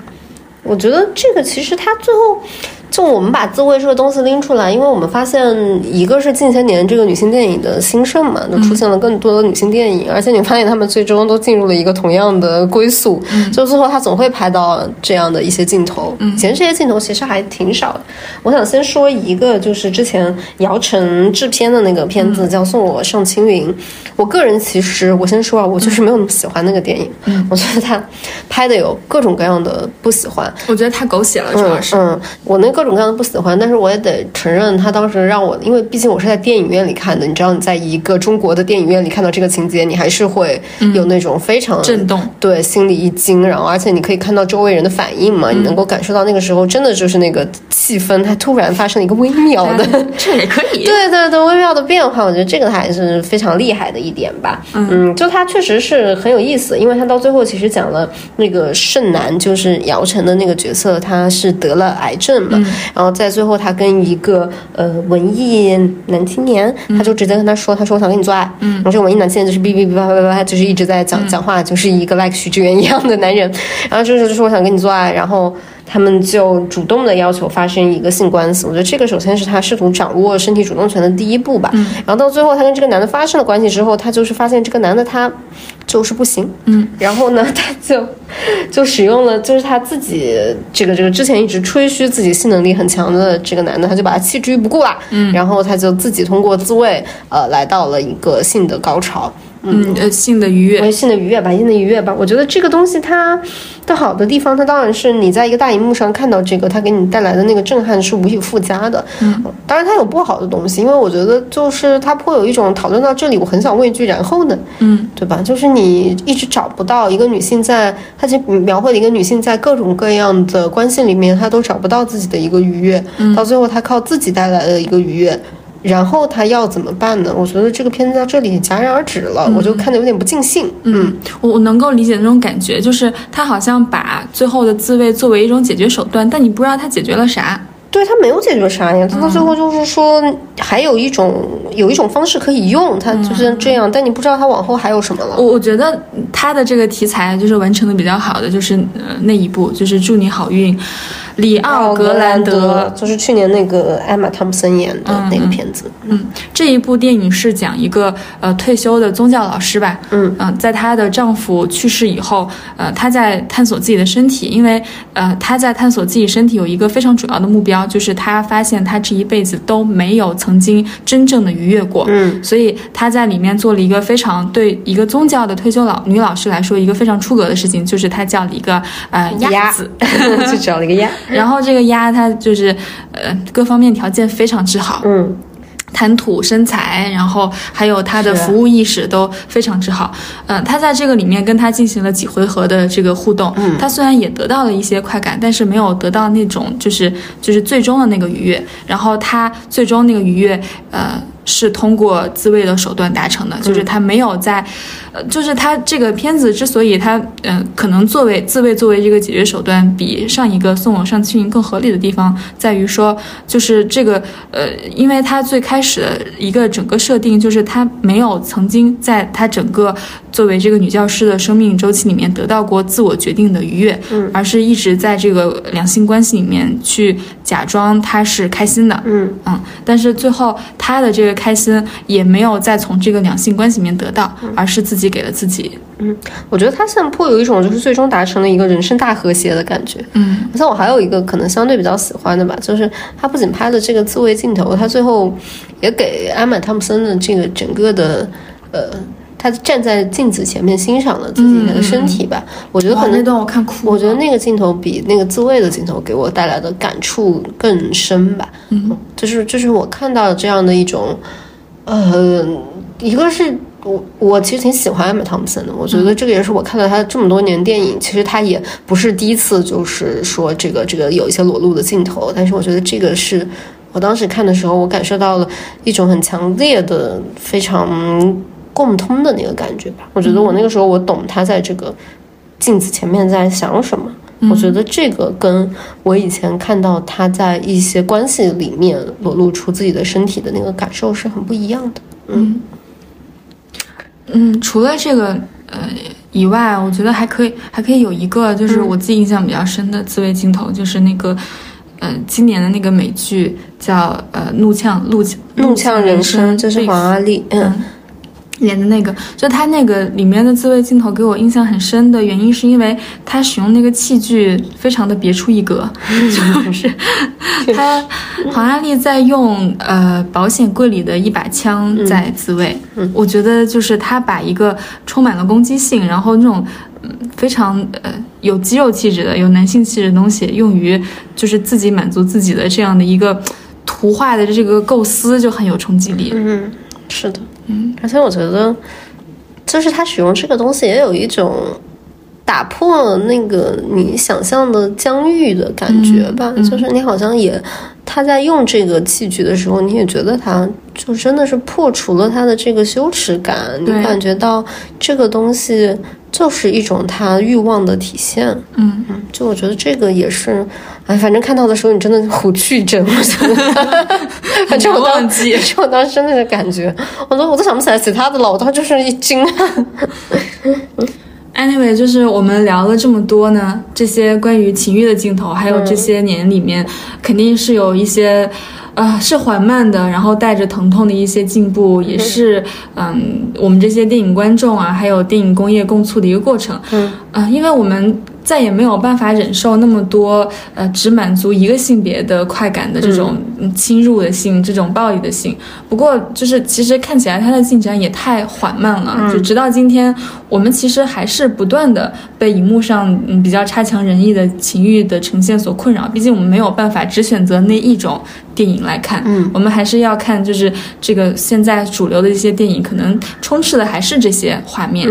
[0.63, 2.41] 我觉得这个其实它最后。
[2.89, 13.21] 就我们把自慰这个东西拎出来，因为我们发现，一个是近些年这个女性电影的兴盛嘛，就出现了更多的女性电影，而且你发现她们最终都进入了一个同样的归宿，
[13.53, 16.17] 就最后她总会拍到这样的一些镜头。
[16.19, 18.01] 以前这些镜头其实还挺少的。
[18.41, 23.69] 我想先说一个，就是之前姚晨制片的那个片子叫《送我上青云》，
[24.15, 27.11] 我个人其实我先说啊，我就是没有那么喜欢那个电影，
[27.51, 28.01] 我觉得他
[28.49, 32.86] 拍的有各种各样的不喜欢，我觉得太狗血了，主要是，嗯，我那个。
[32.87, 40.61] 各种各样的不喜欢，但是我也得承认，他当时让我，因为毕竟我是在电影院里看的，你知道，你在一个中国的电影院里看到这个情节，你还是会
[40.93, 49.85] 有那种非常震动，对，心里一惊，然后而且你可以看到周围人的反应嘛，你能够感受到那个时候真的就是那个气氛，它突然发生了一个微妙的，
[50.17, 54.65] 这也可以， 对对对，微妙的变化，我觉得这个还是非常厉害的一点吧。
[54.73, 62.63] 嗯，就它确实是很有意思，因为它到最后其实讲了那个盛男，就是姚晨的那个角色，他是得了癌症嘛。
[62.93, 73.51] 然后在最后，他跟一个呃文艺男青年，他就直接跟他说：“他说我想跟你做爱。”嗯，然后这个文艺男青年就是哔哔哔叭叭叭，就是一直在讲讲话，就是一个 like 徐志远一样的男人。
[73.89, 75.55] 然后就是就说我想跟你做爱，然后。
[75.89, 81.69] 他们就主动的要求发生一个性关系，我觉得这个首先是他试图掌握身体主动权的第一步吧。
[81.73, 81.85] 嗯。
[82.05, 85.31] 然后到最后，他跟这个男的发生了关系之后，他就是发现这个男的他
[85.85, 86.51] 就是不行。
[86.65, 86.85] 嗯。
[86.99, 88.05] 然后呢，他就
[88.69, 90.37] 就使用了，就是他自己
[90.73, 94.97] 这个这个之前一直吹嘘自己性能力很强的这个男的，他就把他弃之于不顾了。
[95.11, 95.31] 嗯。
[95.31, 99.31] 然后他就自己通过自慰，呃，来到了一个性的高潮。
[99.69, 102.15] 嗯，呃，性的愉悦，性的愉悦吧，性的愉悦吧。
[102.17, 103.39] 我觉得这个东西它
[103.85, 109.03] 的好的地方，它当然是你在一个大荧幕上看到这个，它给你带来的那个震撼是无以复加的。
[109.21, 114.57] 嗯，当然它有不好的东西，因为我觉得就是它颇有一种讨论到这里，我很想问一句，然后呢？
[114.79, 115.41] 嗯，对吧？
[115.43, 123.03] 就是你一直找不到一个女性在，她其实描绘了一个女性在各种各样的关系里面，她都找不到自己的一个愉悦，
[123.35, 125.39] 到最后她靠自己带来的一个愉悦。
[125.87, 127.33] 然后他要怎么办呢？
[127.35, 130.69] 我觉得这个片子到这里戛然而止了，我就看的有点不尽兴。
[130.83, 137.59] 嗯，我能够理解那种感觉，就是他好像把最后的自慰作为一种解决手段，但你不知道他解决了啥。
[137.89, 140.21] 对他没有解决啥呀，他到最后就是说
[140.59, 145.37] 还有一种有一种方式可以用，他就是这样，但你不知道他往后还有什么了。
[145.37, 145.99] 我我觉得
[146.31, 150.77] 他的这个题材就是完成的比较好的，就是呃那一步就是祝你好运。
[151.37, 155.89] 里奥格兰德就是去年那个艾玛汤姆森演的那个片子。
[156.09, 159.99] 嗯，这一部电影是讲一个呃退休的宗教老师吧。
[160.11, 164.81] 嗯嗯，在她的丈夫去世以后，呃，她在探索自己的身体，因为
[165.13, 172.05] 呃她在探索自己身体有一个非常主要的目标，就是她发现她这一辈子都没有曾经真正的愉悦过。
[172.07, 178.81] 嗯，所以她在里面做了一个非常对一个宗教的退休老女老师来说一个非常出格的事情，就是她叫了一个
[179.11, 179.89] 呃鸭子，
[180.49, 181.09] 去找 了一个鸭。
[181.29, 182.75] 然后这个鸭它就是，
[183.11, 185.35] 呃，各方面条件非常之好，嗯，
[185.93, 190.11] 谈吐、身材，然后还有他的服务意识都非常之好，
[190.47, 197.11] 嗯，他在这个里面跟他进行了几回合的这个互动，嗯，他虽然也得到了一些快感，但是没有得到那种就是
[197.41, 200.59] 就是最终的那个愉悦，然后他最终那个愉悦，
[200.91, 201.21] 呃。
[201.49, 204.61] 是通过自慰的手段达成的，就是他没有在，
[205.06, 219.95] 呃，就是他这个片子之所以他，嗯，可能作为自卫作为这个解决手段，比上一个送我上青云更合理的地方在于说，就是这个，呃，因为他最开始的一个整个设定就是他没有曾经在他整个
[220.31, 231.37] 作为这个女教师的生命周期里面得到过自我决定的愉悦，嗯，而是一直在这个两性关系里面去假装他是开心的，嗯嗯，但是最后他的这个。
[231.37, 235.77] 开心也没有再从这个两性关系里面得到，而是自己己给了自己。
[235.99, 236.15] 嗯，
[236.49, 240.03] 我觉得他现在颇有一种就是最终达成了一个人生大和谐的感觉。
[240.13, 242.89] 嗯，像我还有一个可能相对比较喜欢的吧，就是
[243.19, 245.33] 他不仅拍了这个自慰镜头，他最后
[245.81, 248.29] 也给艾玛汤姆森的这个整个的
[248.71, 248.89] 呃。
[249.39, 253.87] 他站在镜子前面欣赏了自己的身体吧，我觉得可能那段我看哭。
[253.87, 258.49] 我觉得那个镜头比那个自慰的镜头给我带来的感触更深吧。
[258.69, 261.15] 嗯，就是就是我看到这样的一种，
[261.85, 262.43] 呃，
[262.99, 273.47] 一个是我我其实挺喜欢艾玛汤姆森的，我觉得这个也是我看到他这么多年电影，其实他也不是第一次就是说这个这个有一些裸露的镜头，但是我觉得这个是
[273.91, 275.47] 我当时看的时候，我感受到了
[275.83, 278.35] 一种很强烈的非常。
[278.77, 281.91] 共通的那个感觉吧，我觉得我那个时候我懂他在这个
[282.59, 284.05] 镜子前面在想什么。
[284.51, 285.67] 我觉得这个跟
[286.03, 292.01] 我以前看到他在一些关系里面裸露出自己的身体的那个感受是很不一样的。
[292.27, 292.61] 嗯嗯，
[294.61, 295.27] 除了这个
[295.67, 295.89] 呃
[296.31, 301.35] 以外，我觉得还可以还可以有一个就是我自己印象比较深的自慰镜头，就是那个
[301.99, 305.23] 呃今年的那个美剧叫呃怒呛怒
[305.55, 307.73] 怒呛人生，就是黄阿丽嗯。
[308.59, 316.91] 演的那个，就他那个里面的自慰镜头给我印象很深的原因，是因为他使用那个器具非常的别出一格， 就是
[317.73, 318.03] 他
[318.51, 322.77] 黄阿丽在用呃保险柜里的一把枪在自慰，
[323.13, 326.65] 我觉得就是他把一个充满了攻击性，然后那种
[327.35, 330.99] 非常呃有肌肉气质的、有男性气质的东西，用于
[331.35, 333.39] 就是自己满足自己的这样的一个
[333.85, 336.31] 图画的这个构思，就很有冲击力。
[336.33, 336.71] 嗯，
[337.07, 337.39] 是的。
[337.67, 338.75] 嗯，而且我觉得，
[339.65, 341.53] 就是他使用这个东西也有一种
[342.45, 346.53] 打破那个你想象的疆域的感觉吧。
[346.69, 347.61] 就是你好像也
[348.05, 354.63] 他在用这个器具的时候，你也觉得他就真的是破除了他的这个羞耻感，你感觉到
[354.97, 355.95] 这个东西
[356.37, 358.47] 就是一种他欲望的体现。
[358.75, 360.63] 嗯嗯，就我觉得这个也是。
[361.07, 364.07] 哎，反正看到的时候，你真的虎躯一震，我觉得。
[364.69, 366.95] 反正我当时，是我当时真的是感觉，
[367.27, 369.43] 我都我都想不起来其他的了，我当时就是一惊。
[371.57, 376.85] Anyway，就是我们聊了这么多呢，这些关于情欲的镜头，还有这些年里面，
[377.21, 378.49] 肯定是有一些，
[378.93, 382.63] 呃，是缓慢的，然后带着疼痛的一些进步，也是，
[382.95, 386.79] 嗯，我们这些电影观众啊，还有电影工业共促的一个过程。
[386.91, 388.21] 嗯，啊，因为我们。
[388.47, 393.35] 再也没有办法忍受那么多呃只满足一个性别的快感的这种
[393.75, 395.53] 侵入的性，这种暴力的性。
[395.89, 400.15] 不过就是其实看起来它的进展也太缓慢了，就直到今天，
[400.47, 406.07] 我们其实还是不断的被荧幕上嗯比较差强人意的情欲的呈现所困扰。
[406.07, 408.21] 毕竟我们没有办法只选择那一种
[408.55, 410.71] 电影来看，嗯，我们还是要看就是
[411.01, 415.05] 这个现在主流的一些电影，可能充斥的还是这些画面。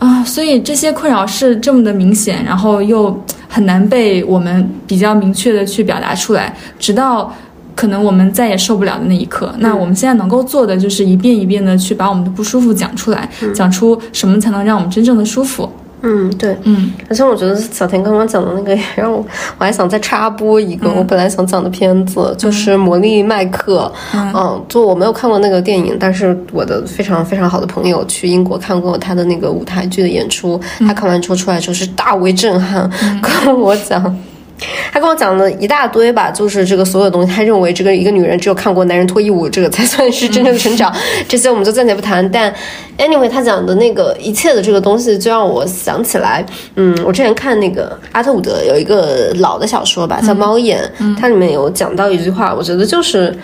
[0.00, 3.14] 啊，所以这些困扰是这么的明显，然后又
[3.48, 7.30] 很难被我们比较明确的去表达出来，直到
[7.76, 9.54] 可能我们再也受不了的那一刻。
[9.58, 15.70] 那我们现在能够做的就是一遍一遍的去把我们的不舒服讲出来，讲出什么才能让我们真正的舒服。
[16.02, 19.18] 嗯，对，嗯，而且我觉得小田刚刚讲的那个，让我
[19.58, 23.92] 我还想再插播一个我本来想讲的片子，就是《魔力麦克》。
[24.34, 32.90] 嗯，就我没有看过那个电影，但是我的非常非常好的朋友去英国看过他的那个舞台剧的演出，他看完之后出来就是大为震撼，
[33.44, 34.16] 跟我讲。
[34.92, 40.94] 他跟我讲了一大堆吧，就是这个所有东西，他认为这个一个女人只有看过男人脱衣舞，这个才算是真正的成长。
[41.28, 42.28] 这些我们就暂且不谈。
[42.30, 42.52] 但
[42.98, 46.44] anyway，他讲的那个一切的这个东西，就让我想起来，
[46.76, 50.80] 嗯，我之前看那个阿特伍德有一个老的小说吧，叫《猫眼》，
[51.18, 53.36] 它里面有讲到一句话，我觉得就是。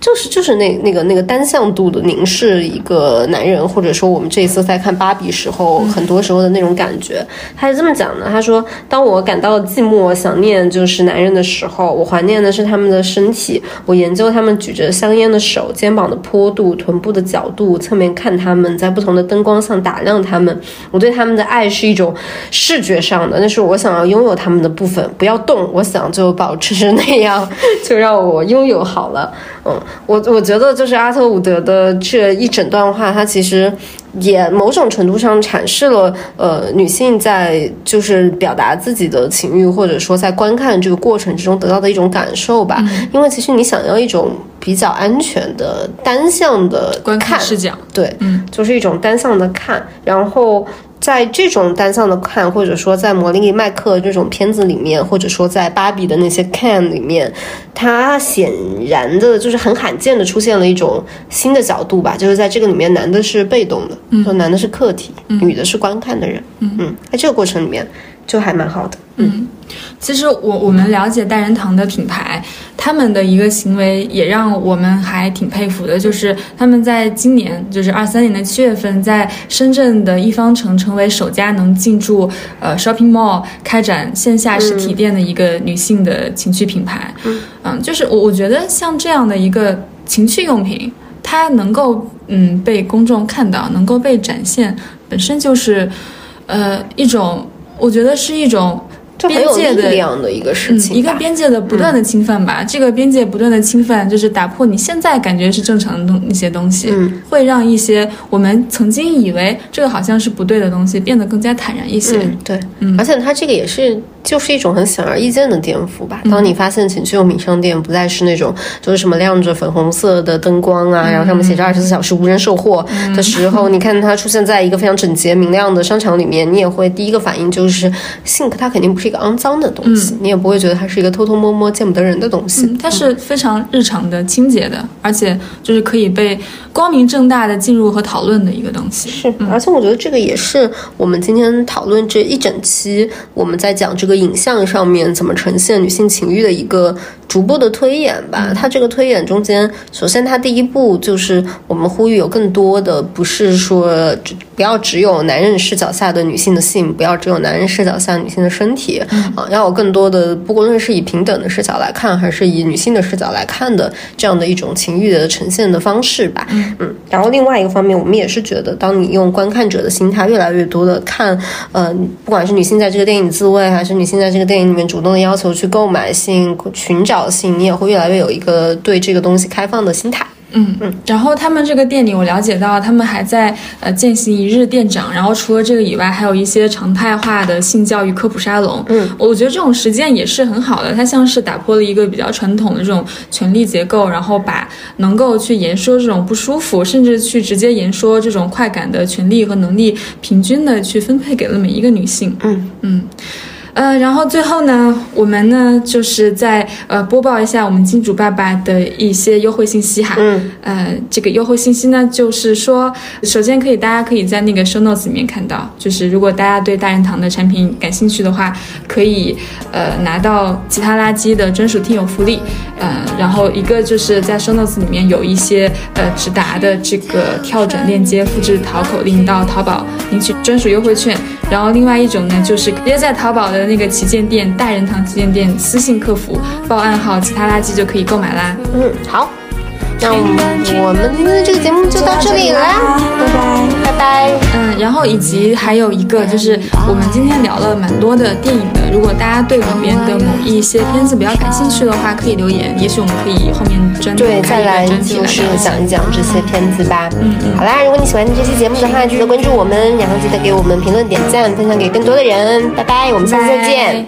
[0.00, 7.24] 就是就是那那个那个单向度的凝视一个男人，或者说我们这一次在看芭比时候，很多时候的那种感觉，
[7.54, 8.24] 他是这么讲的。
[8.26, 13.62] 他说：“当我感到寂寞、想念就是男人的时候，我怀念的是他们的身体。
[13.84, 20.58] 我研究他们举着香烟的手、肩膀的坡度、臀部的角度，侧面看他们，在不同的灯光下打量他们。
[20.90, 22.14] 我对他们的爱是一种
[22.50, 25.06] 视觉上的，那是我想要拥有他们的部分。
[25.18, 27.46] 不要动，我想就保持那样，
[27.84, 29.30] 就让我拥有好了。”
[29.64, 29.80] 嗯。
[30.06, 33.72] 我我觉得就是阿特伍德的这一整段话，它其实
[34.18, 42.84] 也某种程度上阐释了呃女性在就是表达自己的情欲，或者说在观看这个过程之中得到的一种感受吧。
[43.12, 50.66] 因为其实你想要一种比较安全的单向的观看视角，对，嗯，就是一种单向的看，然后。
[51.00, 57.32] 在这种单向的看，或者说在魔力麦克这种片子里面，或者说在芭比的那些 can 里面，
[57.74, 58.52] 它显
[58.86, 66.70] 然的就是很罕见的出现了一种新的角度吧，就是在这个里面，男的是被动的，嗯，男的是客体，女的是观看的人，嗯。
[66.78, 67.86] 嗯，在这个过程里面
[68.30, 69.48] 就还蛮好的，嗯。
[69.98, 72.42] 其实我我们了解大人堂的品牌，
[72.76, 82.30] 他们的一个行为也让我们还挺佩服的，就是他们在今年，就是二三年的七月份，在深圳的一方城成为首家能进驻
[82.60, 87.12] 呃 shopping mall 开展线下实体店的一个女性的情趣品牌。
[87.64, 89.76] 嗯，就是我我觉得像这样的一个
[90.06, 90.92] 情趣用品，
[91.22, 94.74] 它能够嗯被公众看到，能够被展现，
[95.08, 95.88] 本身就是
[96.46, 97.46] 呃一种，
[97.80, 98.80] 我觉得是一种。
[99.28, 102.64] 边界的这样的一个事情，一个边界的不断的侵犯吧。
[102.64, 106.90] 这个边界不断的侵犯，就是打破你现在感觉是正常的东一些东西，
[107.28, 112.18] 会让一些我们曾经以为这个好像是不对的东西变得更加坦然一些。
[112.42, 112.58] 对，
[112.96, 114.00] 而且它这个也是。
[114.22, 116.20] 就是一种很显而易见的颠覆吧。
[116.30, 122.84] 当你发现情趣用品商店不再是那种就是什么亮着粉红色的灯光啊，然后上面写着二十四小时无人售货
[123.16, 127.90] 的时候， 你看它出现在一个非常整洁明亮的商场里面，你也会第一个反应就是
[128.26, 132.66] ，think 它肯定不是一个肮脏的东西，你也不会觉得它是一个偷偷摸摸见不得人的东西。
[132.80, 136.38] 它是非常日常的、清洁的，而且就是可以被
[136.72, 139.08] 光明正大的进入和讨论的一个东西。
[139.08, 144.09] 是，而且我觉得这个也是我们今天讨论这一整期我们在讲这个。
[144.16, 146.94] 影像上面怎么呈现女性情欲的一个
[147.28, 148.52] 逐步的推演吧。
[148.54, 154.16] 它这个推演中间，首先它第一步就是我们呼吁有更多的，不是说
[154.54, 158.98] 不要只有男人视角下的女性的性，不要只有男人视角下女性的身体
[159.34, 166.46] 啊，要有更多的，不论是以平等的视角来看，还是以女性的视角来看的这样的一种情欲的呈现的方式吧。
[166.50, 171.38] 嗯，然后另外一个方面，我们也是觉得，当你用观看者的心态越来越多的看，
[171.72, 180.26] 嗯，不管是女性在这个电影自慰，还是女性在这个电影里面主动的要求去购买性、寻找性，你也会越来越有一个对这个东西开放的心态。
[180.52, 188.82] 嗯嗯，然后他们这个店里，我了解到他们还在呃践行一日店长，然后除了这个以外，还有一些常态化的性教育科普沙龙。
[188.88, 194.66] 嗯，我觉得这种实践也是很好的，它像是打破了一个比较传统的这种权力结构，然后把
[194.96, 202.34] 能够去言说这种不舒服，甚至去直接言说这种快感的权利和能力，平均的去分配给了每一个女性。
[202.42, 203.02] 嗯嗯。
[203.74, 210.16] 呃，然后最后呢，我们呢就是在呃播报一下我们金主爸爸的一些优惠信息哈。
[210.18, 210.50] 嗯。
[210.62, 212.92] 呃，这个优惠信息呢，就是说，
[213.22, 218.52] 首先可以大家可以在那个 show notes 里面看到，就是如果大家对大人堂的产品感兴趣的话，
[218.86, 219.36] 可以
[219.72, 222.40] 呃拿到其他垃圾的专属听友福利。
[222.78, 231.16] 呃，然后一个就是在 show notes 里面有一些呃直达的这个跳转链接，复制淘口令到淘宝领取专属优惠券。
[231.50, 236.38] 然后另外一种呢，就是直接在淘宝那个旗舰店大人堂旗舰店私信客服
[236.68, 238.56] 报暗号其他垃圾就可以购买啦。
[238.74, 239.30] 嗯，好，
[240.02, 240.14] 那
[240.82, 244.30] 我们今天的这个节目就到这里啦，拜拜拜拜。
[244.54, 246.58] 嗯，然后以及还有一个就是
[246.88, 257.10] 我们今天聊了蛮多的电影的，如果大家对里面的某一些片子比较感兴趣的话，可以留言，也许我们可以后面专对再来就是讲一讲这些片子吧。
[257.20, 262.70] 嗯嗯，好啦，如果你喜欢这期节目的话，记得关注我们，然后记得给我们评论点赞，分享给更多的人。
[262.74, 264.06] 拜拜，我们下次再见。